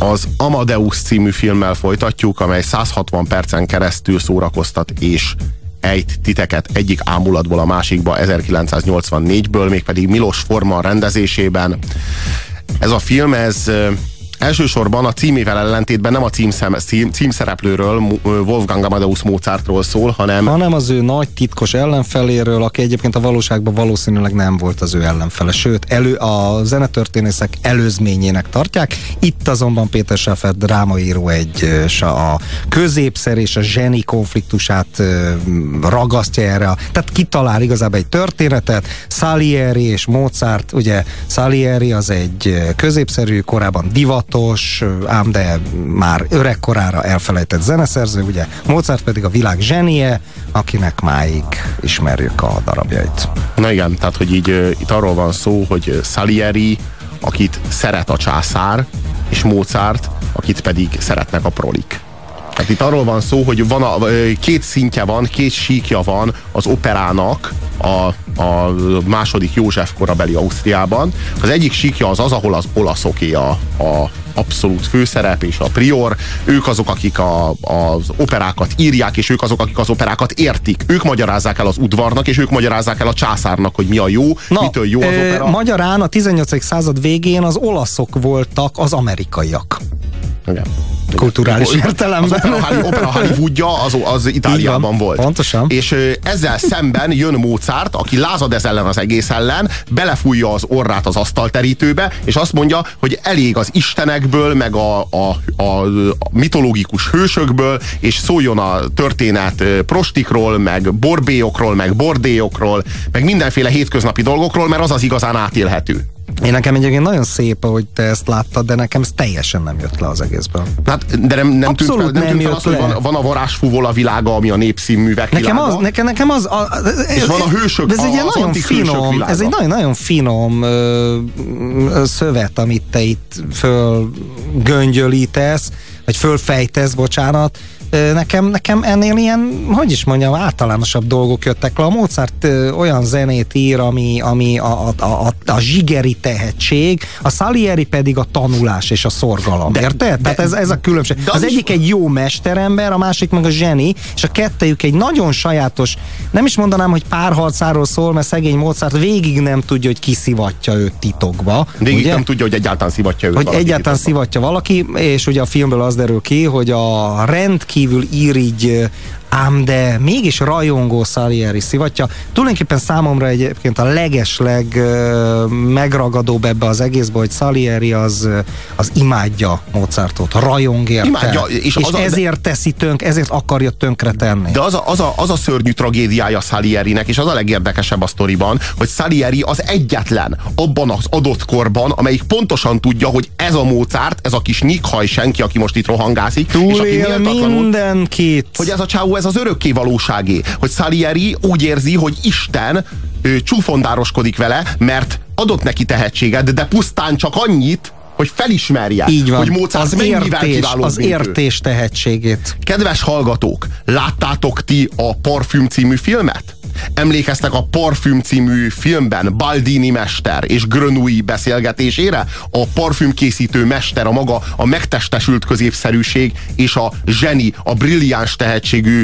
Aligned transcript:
Az 0.00 0.28
Amadeus 0.36 1.02
című 1.02 1.30
filmmel 1.30 1.74
folytatjuk, 1.74 2.40
amely 2.40 2.62
160 2.62 3.26
percen 3.26 3.66
keresztül 3.66 4.18
szórakoztat 4.18 4.90
és 4.90 5.34
ejt 5.80 6.20
titeket 6.22 6.68
egyik 6.72 7.00
ámulatból 7.04 7.58
a 7.58 7.64
másikba 7.64 8.16
1984-ből, 8.20 9.68
mégpedig 9.68 10.08
Milos 10.08 10.38
Forman 10.38 10.82
rendezésében. 10.82 11.78
Ez 12.78 12.90
a 12.90 12.98
film, 12.98 13.34
ez 13.34 13.70
Elsősorban 14.40 15.04
a 15.04 15.12
címével 15.12 15.58
ellentétben 15.58 16.12
nem 16.12 16.22
a 16.22 16.30
címszem, 16.30 16.74
cím, 16.74 17.10
címszereplőről, 17.10 18.02
Wolfgang 18.22 18.84
Amadeus 18.84 19.22
Mozartról 19.22 19.82
szól, 19.82 20.10
hanem... 20.10 20.46
Hanem 20.46 20.72
az 20.72 20.90
ő 20.90 21.00
nagy 21.00 21.28
titkos 21.28 21.74
ellenfeléről, 21.74 22.62
aki 22.62 22.82
egyébként 22.82 23.16
a 23.16 23.20
valóságban 23.20 23.74
valószínűleg 23.74 24.34
nem 24.34 24.56
volt 24.56 24.80
az 24.80 24.94
ő 24.94 25.02
ellenfele. 25.02 25.52
Sőt, 25.52 25.86
elő, 25.88 26.14
a 26.14 26.64
zenetörténészek 26.64 27.52
előzményének 27.62 28.48
tartják. 28.48 28.96
Itt 29.18 29.48
azonban 29.48 29.88
Péter 29.88 30.18
Schaffer 30.18 30.54
drámaíró 30.56 31.28
egy 31.28 31.86
a 32.00 32.40
középszer 32.68 33.38
és 33.38 33.56
a 33.56 33.62
zseni 33.62 34.02
konfliktusát 34.02 35.02
ragasztja 35.82 36.42
erre. 36.42 36.76
Tehát 36.92 37.10
kitalál 37.12 37.62
igazából 37.62 37.98
egy 37.98 38.06
történetet. 38.06 38.86
Salieri 39.08 39.84
és 39.84 40.06
Mozart, 40.06 40.72
ugye 40.72 41.04
Salieri 41.26 41.92
az 41.92 42.10
egy 42.10 42.72
középszerű, 42.76 43.40
korábban 43.40 43.90
divat 43.92 44.28
tudatos, 44.30 44.84
ám 45.06 45.30
de 45.30 45.58
már 45.86 46.26
öregkorára 46.28 47.02
elfelejtett 47.02 47.60
zeneszerző, 47.60 48.22
ugye 48.22 48.46
Mozart 48.66 49.02
pedig 49.02 49.24
a 49.24 49.28
világ 49.28 49.60
zsenie, 49.60 50.20
akinek 50.52 51.00
máig 51.00 51.44
ismerjük 51.80 52.42
a 52.42 52.60
darabjait. 52.64 53.28
Na 53.56 53.72
igen, 53.72 53.94
tehát 53.94 54.16
hogy 54.16 54.34
így 54.34 54.76
itt 54.80 54.90
arról 54.90 55.14
van 55.14 55.32
szó, 55.32 55.64
hogy 55.68 56.00
Salieri, 56.04 56.78
akit 57.20 57.60
szeret 57.68 58.10
a 58.10 58.16
császár, 58.16 58.86
és 59.28 59.42
Mozart, 59.42 60.10
akit 60.32 60.60
pedig 60.60 60.88
szeretnek 60.98 61.44
a 61.44 61.48
prolik. 61.48 62.00
Tehát 62.54 62.70
itt 62.70 62.80
arról 62.80 63.04
van 63.04 63.20
szó, 63.20 63.42
hogy 63.42 63.68
van 63.68 63.82
a, 63.82 63.96
két 64.40 64.62
szintje 64.62 65.04
van, 65.04 65.24
két 65.24 65.52
síkja 65.52 66.00
van 66.02 66.34
az 66.52 66.66
operának 66.66 67.52
a, 67.76 68.14
a 68.42 68.72
második 69.04 69.54
József 69.54 69.92
korabeli 69.98 70.34
Ausztriában. 70.34 71.12
Az 71.42 71.48
egyik 71.48 71.72
síkja 71.72 72.08
az 72.08 72.18
az, 72.18 72.32
ahol 72.32 72.54
az 72.54 72.64
olaszoké 72.72 73.32
a, 73.32 73.48
a 73.78 74.10
abszolút 74.40 74.86
főszerep 74.86 75.42
és 75.42 75.58
a 75.58 75.66
prior. 75.72 76.16
Ők 76.44 76.66
azok, 76.66 76.88
akik 76.88 77.18
a, 77.18 77.50
az 77.60 78.10
operákat 78.16 78.72
írják, 78.76 79.16
és 79.16 79.30
ők 79.30 79.42
azok, 79.42 79.60
akik 79.60 79.78
az 79.78 79.90
operákat 79.90 80.32
értik. 80.32 80.84
Ők 80.86 81.02
magyarázzák 81.02 81.58
el 81.58 81.66
az 81.66 81.78
udvarnak, 81.78 82.28
és 82.28 82.38
ők 82.38 82.50
magyarázzák 82.50 83.00
el 83.00 83.08
a 83.08 83.12
császárnak, 83.12 83.74
hogy 83.74 83.86
mi 83.86 83.98
a 83.98 84.08
jó, 84.08 84.24
Na, 84.48 84.60
mitől 84.60 84.86
jó 84.86 85.00
az 85.00 85.06
opera. 85.06 85.46
Magyarán 85.46 86.00
a 86.00 86.06
18. 86.06 86.64
század 86.64 87.00
végén 87.00 87.42
az 87.42 87.56
olaszok 87.56 88.20
voltak 88.20 88.78
az 88.78 88.92
amerikaiak. 88.92 89.80
Igen 90.46 90.64
kulturális 91.14 91.72
értelemben. 91.72 92.40
Az 92.40 92.46
opera, 92.46 92.86
opera 92.86 93.12
Hollywoodja 93.12 93.82
az, 93.82 93.96
az 94.04 94.26
Itáliában 94.26 94.80
van, 94.80 94.98
volt. 94.98 95.20
Pontosan. 95.20 95.66
És 95.68 95.96
ezzel 96.22 96.58
szemben 96.58 97.12
jön 97.12 97.34
Mozart, 97.34 97.94
aki 97.94 98.18
lázad 98.18 98.52
ez 98.52 98.64
ellen 98.64 98.86
az 98.86 98.98
egész 98.98 99.30
ellen, 99.30 99.70
belefújja 99.90 100.52
az 100.52 100.64
orrát 100.68 101.06
az 101.06 101.16
asztalterítőbe, 101.16 102.12
és 102.24 102.36
azt 102.36 102.52
mondja, 102.52 102.86
hogy 102.98 103.18
elég 103.22 103.56
az 103.56 103.68
istenekből, 103.72 104.54
meg 104.54 104.74
a, 104.74 105.00
a, 105.00 105.30
a 105.56 105.86
mitológikus 106.30 107.08
hősökből, 107.10 107.80
és 108.00 108.16
szóljon 108.16 108.58
a 108.58 108.80
történet 108.94 109.64
prostikról, 109.86 110.58
meg 110.58 110.94
borbélyokról, 110.94 111.74
meg 111.74 111.96
bordélyokról, 111.96 112.84
meg 113.12 113.24
mindenféle 113.24 113.68
hétköznapi 113.68 114.22
dolgokról, 114.22 114.68
mert 114.68 114.82
az 114.82 114.90
az 114.90 115.02
igazán 115.02 115.36
átélhető. 115.36 116.06
Én 116.44 116.52
nekem 116.52 116.74
egyébként 116.74 117.02
nagyon 117.02 117.24
szép, 117.24 117.64
hogy 117.64 117.86
te 117.86 118.02
ezt 118.02 118.28
láttad, 118.28 118.66
de 118.66 118.74
nekem 118.74 119.00
ez 119.00 119.10
teljesen 119.14 119.62
nem 119.62 119.78
jött 119.80 119.98
le 119.98 120.08
az 120.08 120.20
egészből. 120.20 120.62
Hát, 120.84 121.26
de 121.26 121.34
nem, 121.34 121.48
nem 121.48 121.74
tűnt 121.74 121.94
fel, 121.94 122.10
nem, 122.10 122.12
nem 122.12 122.30
tűnt 122.30 122.42
fel 122.42 122.52
az, 122.52 122.62
hogy 122.62 122.76
van, 122.76 122.96
van 123.02 123.14
a 123.14 123.22
varázsfúvól 123.22 123.86
a 123.86 123.92
világa, 123.92 124.34
ami 124.34 124.50
a 124.50 124.56
népszínművek 124.56 125.30
nekem 125.30 125.56
világa. 125.56 125.76
Az, 125.76 125.82
nekem, 125.82 126.04
nekem 126.04 126.30
az... 126.30 126.44
A, 126.44 126.68
ez, 126.84 127.10
és 127.10 127.24
van 127.24 127.40
a 127.40 127.48
hősök, 127.48 127.92
ez 127.92 127.98
egy 127.98 128.16
a, 128.16 128.30
nagyon 128.34 128.52
finom, 128.52 129.22
Ez 129.22 129.40
egy 129.40 129.48
nagyon-nagyon 129.48 129.94
finom 129.94 130.62
ö, 130.62 131.16
szövet, 132.04 132.58
amit 132.58 132.82
te 132.90 133.00
itt 133.00 133.34
fölgöngyölítesz, 133.52 135.70
vagy 136.04 136.16
fölfejtesz, 136.16 136.92
bocsánat, 136.92 137.58
nekem, 137.90 138.46
nekem 138.46 138.82
ennél 138.82 139.16
ilyen, 139.16 139.64
hogy 139.72 139.90
is 139.90 140.04
mondjam, 140.04 140.34
általánosabb 140.34 141.06
dolgok 141.06 141.44
jöttek 141.44 141.78
le. 141.78 141.84
A 141.84 141.88
Mozart 141.88 142.46
olyan 142.76 143.04
zenét 143.04 143.54
ír, 143.54 143.80
ami, 143.80 144.20
ami 144.20 144.58
a, 144.58 144.88
a, 144.98 145.04
a, 145.04 145.32
a 145.46 145.60
zsigeri 145.60 146.14
tehetség, 146.20 147.02
a 147.22 147.30
Salieri 147.30 147.84
pedig 147.84 148.18
a 148.18 148.26
tanulás 148.32 148.90
és 148.90 149.04
a 149.04 149.10
szorgalom. 149.10 149.72
De, 149.72 149.80
érted? 149.80 150.08
De, 150.08 150.16
Tehát 150.22 150.38
ez, 150.38 150.52
ez 150.52 150.70
a 150.70 150.80
különbség. 150.80 151.16
De 151.16 151.30
az, 151.30 151.36
az 151.36 151.44
egyik 151.44 151.68
is... 151.68 151.74
egy 151.74 151.88
jó 151.88 152.06
mesterember, 152.08 152.92
a 152.92 152.98
másik 152.98 153.30
meg 153.30 153.44
a 153.44 153.50
zseni, 153.50 153.94
és 154.14 154.24
a 154.24 154.28
kettejük 154.28 154.82
egy 154.82 154.94
nagyon 154.94 155.32
sajátos, 155.32 155.96
nem 156.30 156.46
is 156.46 156.56
mondanám, 156.56 156.90
hogy 156.90 157.04
párharcáról 157.08 157.84
szól, 157.84 158.12
mert 158.12 158.26
szegény 158.26 158.56
Mozart 158.56 158.98
végig 158.98 159.40
nem 159.40 159.60
tudja, 159.60 159.90
hogy 159.90 159.98
ki 159.98 160.14
szivatja 160.14 160.74
őt 160.74 160.92
titokba. 160.98 161.66
Végig 161.78 162.00
ugye? 162.00 162.12
nem 162.12 162.24
tudja, 162.24 162.44
hogy 162.44 162.54
egyáltalán 162.54 162.92
szivatja 162.92 163.28
őt 163.28 163.34
Hogy 163.36 163.46
egyáltalán 163.46 163.76
titokba. 163.76 163.98
szivatja 163.98 164.40
valaki, 164.40 164.86
és 164.94 165.26
ugye 165.26 165.40
a 165.40 165.46
filmből 165.46 165.82
az 165.82 165.96
derül 165.96 166.20
ki, 166.20 166.44
hogy 166.44 166.70
a 166.70 167.24
rendkívül 167.24 167.78
rendkívül 167.80 168.06
irigy 168.12 168.88
ám 169.30 169.64
de 169.64 169.98
mégis 169.98 170.38
rajongó 170.38 171.04
Salieri 171.04 171.60
szivatja. 171.60 172.08
Tulajdonképpen 172.32 172.78
számomra 172.78 173.26
egyébként 173.26 173.78
a 173.78 173.84
legesleg 173.84 174.80
megragadóbb 175.48 176.44
ebbe 176.44 176.66
az 176.66 176.80
egészbe, 176.80 177.18
hogy 177.18 177.30
Salieri 177.30 177.92
az, 177.92 178.28
az 178.76 178.90
imádja 178.94 179.60
Mozartot, 179.72 180.34
rajong 180.34 180.88
érte. 180.88 181.08
Imádja, 181.08 181.40
és, 181.40 181.76
és 181.76 181.76
az 181.76 181.94
ezért 181.94 182.36
a, 182.36 182.40
teszi 182.40 182.70
tönk, 182.70 183.02
ezért 183.02 183.30
akarja 183.30 183.70
tönkre 183.70 184.10
tenni. 184.10 184.50
De 184.50 184.60
az 184.60 184.74
a, 184.74 184.82
az, 184.86 185.00
a, 185.00 185.12
az 185.16 185.30
a 185.30 185.36
szörnyű 185.36 185.70
tragédiája 185.70 186.40
Salierinek, 186.40 187.08
és 187.08 187.18
az 187.18 187.26
a 187.26 187.34
legérdekesebb 187.34 188.02
a 188.02 188.06
sztoriban, 188.06 188.60
hogy 188.78 188.88
Salieri 188.88 189.42
az 189.46 189.62
egyetlen 189.66 190.38
abban 190.54 190.90
az 190.90 191.04
adott 191.10 191.44
korban, 191.44 191.90
amelyik 191.90 192.22
pontosan 192.22 192.80
tudja, 192.80 193.08
hogy 193.08 193.30
ez 193.36 193.54
a 193.54 193.64
Mozart, 193.64 194.26
ez 194.26 194.32
a 194.32 194.40
kis 194.40 194.62
nyikhaj 194.62 195.06
senki, 195.06 195.42
aki 195.42 195.58
most 195.58 195.76
itt 195.76 195.86
rohangászik, 195.86 196.50
Túlél 196.50 196.84
és 196.84 197.04
aki 197.04 197.46
mindenkit. 197.46 198.46
Hogy 198.56 198.68
ez 198.68 198.80
a 198.80 198.86
csávó 198.86 199.16
ez 199.20 199.26
az 199.26 199.36
örökké 199.36 199.72
valóságé, 199.72 200.40
hogy 200.58 200.70
Salieri 200.70 201.36
úgy 201.40 201.62
érzi, 201.62 201.94
hogy 201.94 202.18
Isten 202.22 202.84
ő, 203.22 203.40
csúfondároskodik 203.40 204.36
vele, 204.36 204.74
mert 204.78 205.20
adott 205.34 205.62
neki 205.62 205.84
tehetséget, 205.84 206.54
de 206.54 206.64
pusztán 206.64 207.16
csak 207.16 207.36
annyit, 207.36 207.92
hogy 208.20 208.32
felismerje, 208.34 209.06
Így 209.08 209.30
van. 209.30 209.38
hogy 209.38 209.50
Mozart 209.50 209.84
az 209.84 209.92
mennyivel 209.92 210.44
értés, 210.44 210.70
Az 210.80 210.98
értés 210.98 211.58
tehetségét. 211.58 212.56
Kedves 212.62 213.02
hallgatók, 213.02 213.66
láttátok 213.84 214.64
ti 214.64 214.88
a 214.96 215.14
Parfüm 215.14 215.66
című 215.66 215.96
filmet? 215.96 216.54
Emlékeztek 216.94 217.52
a 217.52 217.62
Parfüm 217.62 218.20
című 218.20 218.68
filmben 218.68 219.34
Baldini 219.36 219.90
mester 219.90 220.44
és 220.46 220.66
Grenouille 220.66 221.22
beszélgetésére? 221.22 222.26
A 222.50 222.66
parfümkészítő 222.74 223.64
mester, 223.64 224.06
a 224.06 224.12
maga 224.12 224.42
a 224.56 224.64
megtestesült 224.64 225.44
középszerűség 225.44 226.32
és 226.56 226.76
a 226.76 226.92
zseni, 227.06 227.54
a 227.64 227.74
brilliáns 227.74 228.36
tehetségű 228.36 229.02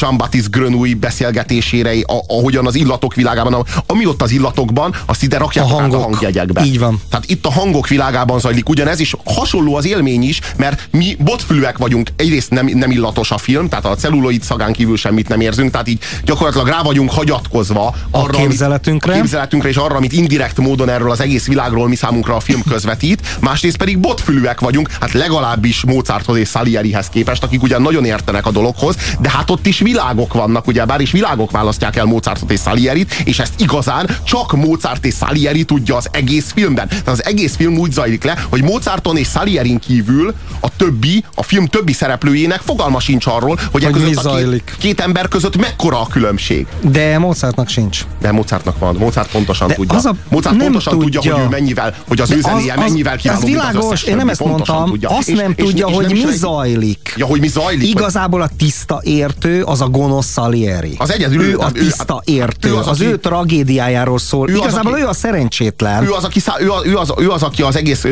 Jean-Baptiste 0.00 0.58
Grenouille 0.58 0.96
beszélgetésére, 0.96 1.92
ahogyan 2.26 2.66
az 2.66 2.74
illatok 2.74 3.14
világában, 3.14 3.66
ami 3.86 4.06
ott 4.06 4.22
az 4.22 4.30
illatokban, 4.30 4.94
azt 5.06 5.22
ide 5.22 5.38
rakják 5.38 5.64
a, 5.64 5.68
hangok. 5.68 6.00
a 6.00 6.02
hangjegyekbe. 6.02 6.64
Így 6.64 6.78
van. 6.78 7.00
Tehát 7.10 7.30
itt 7.30 7.46
a 7.46 7.50
hangok 7.52 7.88
világában 7.88 8.40
zajlik 8.44 8.68
ugyanez, 8.68 9.00
is 9.00 9.14
hasonló 9.24 9.74
az 9.76 9.86
élmény 9.86 10.22
is, 10.22 10.40
mert 10.56 10.88
mi 10.90 11.16
botfülűek 11.18 11.78
vagyunk, 11.78 12.08
egyrészt 12.16 12.50
nem, 12.50 12.66
nem 12.66 12.90
illatos 12.90 13.30
a 13.30 13.38
film, 13.38 13.68
tehát 13.68 13.84
a 13.84 13.94
celluloid 13.94 14.42
szagán 14.42 14.72
kívül 14.72 14.96
semmit 14.96 15.28
nem 15.28 15.40
érzünk, 15.40 15.70
tehát 15.70 15.88
így 15.88 15.98
gyakorlatilag 16.24 16.66
rá 16.66 16.82
vagyunk 16.82 17.10
hagyatkozva 17.10 17.94
arra, 18.10 18.38
a 18.38 18.40
képzeletünkre. 18.40 19.10
Amit, 19.10 19.20
a 19.20 19.24
képzeletünkre 19.24 19.68
és 19.68 19.76
arra, 19.76 19.96
amit 19.96 20.12
indirekt 20.12 20.58
módon 20.58 20.88
erről 20.88 21.10
az 21.10 21.20
egész 21.20 21.46
világról 21.46 21.88
mi 21.88 21.94
számunkra 21.94 22.34
a 22.34 22.40
film 22.40 22.62
közvetít, 22.68 23.20
másrészt 23.40 23.76
pedig 23.76 23.98
botfülűek 23.98 24.60
vagyunk, 24.60 24.90
hát 25.00 25.12
legalábbis 25.12 25.84
Mozarthoz 25.84 26.36
és 26.36 26.48
Salierihez 26.48 27.08
képest, 27.08 27.42
akik 27.42 27.62
ugyan 27.62 27.82
nagyon 27.82 28.04
értenek 28.04 28.46
a 28.46 28.50
dologhoz, 28.50 28.96
de 29.20 29.30
hát 29.30 29.50
ott 29.50 29.66
is 29.66 29.78
világok 29.78 30.32
vannak, 30.32 30.66
ugye, 30.66 30.84
bár 30.84 31.00
is 31.00 31.10
világok 31.10 31.50
választják 31.50 31.96
el 31.96 32.04
Mozartot 32.04 32.50
és 32.50 32.60
Salierit, 32.60 33.14
és 33.24 33.38
ezt 33.38 33.60
igazán 33.60 34.16
csak 34.24 34.52
Mozart 34.52 35.04
és 35.04 35.14
Salieri 35.14 35.64
tudja 35.64 35.96
az 35.96 36.08
egész 36.10 36.52
filmben. 36.54 36.88
Tehát 36.88 37.08
az 37.08 37.24
egész 37.24 37.56
film 37.56 37.78
úgy 37.78 37.92
zajlik 37.92 38.24
le, 38.24 38.33
hogy 38.50 38.62
Mozarton 38.62 39.16
és 39.16 39.28
Salierin 39.28 39.78
kívül 39.78 40.34
a 40.60 40.68
többi, 40.76 41.24
a 41.34 41.42
film 41.42 41.66
többi 41.66 41.92
szereplőjének 41.92 42.60
fogalma 42.60 43.00
sincs 43.00 43.26
arról, 43.26 43.58
hogy, 43.72 43.84
hogy 43.84 44.16
e 44.16 44.28
a 44.28 44.36
két, 44.36 44.74
két 44.78 45.00
ember 45.00 45.28
között 45.28 45.56
mekkora 45.56 46.00
a 46.00 46.06
különbség. 46.06 46.66
De 46.80 47.18
Mozartnak 47.18 47.68
sincs. 47.68 48.04
De 48.20 48.32
Mozartnak 48.32 48.78
van. 48.78 48.96
Mozart 48.96 49.30
pontosan 49.30 49.68
De 49.68 49.74
tudja. 49.74 49.96
Az 49.96 50.04
a, 50.04 50.14
Mozart 50.28 50.56
pontosan 50.56 50.98
tudja. 50.98 51.20
tudja, 51.20 51.34
hogy 51.34 51.44
ő 51.44 51.48
mennyivel, 51.48 51.94
hogy 52.08 52.20
az 52.20 52.28
De 52.28 52.36
ő 52.36 52.40
zenéje 52.40 52.72
az, 52.72 52.78
mennyivel 52.78 53.16
kiváló, 53.16 53.40
Ez 53.40 53.46
világos, 53.46 54.02
én 54.02 54.16
nem 54.16 54.28
ezt 54.28 54.44
mondtam. 54.44 54.86
Tudja. 54.86 55.08
Azt 55.08 55.28
és, 55.28 55.38
nem 55.38 55.52
és, 55.56 55.64
tudja, 55.64 55.86
és, 55.86 55.94
hogy 55.94 56.10
és 56.10 56.24
mi 56.24 56.32
zajlik. 56.32 57.14
Ja, 57.16 57.26
hogy 57.26 57.40
mi 57.40 57.48
zajlik. 57.48 57.88
Igazából 57.88 58.42
a 58.42 58.48
tiszta 58.58 59.00
értő 59.02 59.62
az 59.62 59.80
a 59.80 59.88
gonosz 59.88 60.32
Salieri. 60.32 60.94
Az 60.98 61.12
egyedül. 61.12 61.42
Ő 61.42 61.58
a 61.58 61.70
tiszta 61.70 62.22
értő. 62.24 62.74
Az, 62.74 62.86
az 62.86 63.00
ő 63.00 63.16
tragédiájáról 63.16 64.18
szól. 64.18 64.48
Igazából 64.48 64.98
ő 64.98 65.06
a 65.06 65.12
szerencsétlen. 65.12 66.04
Ő 66.04 66.10
az, 66.12 66.24
aki, 66.24 66.40
ő, 66.60 66.70
az, 66.70 66.86
ő, 66.86 66.96
az, 66.96 67.12
ő 67.18 67.30
az, 67.30 67.42
aki 67.42 67.62
az 67.62 67.76
egész 67.76 68.04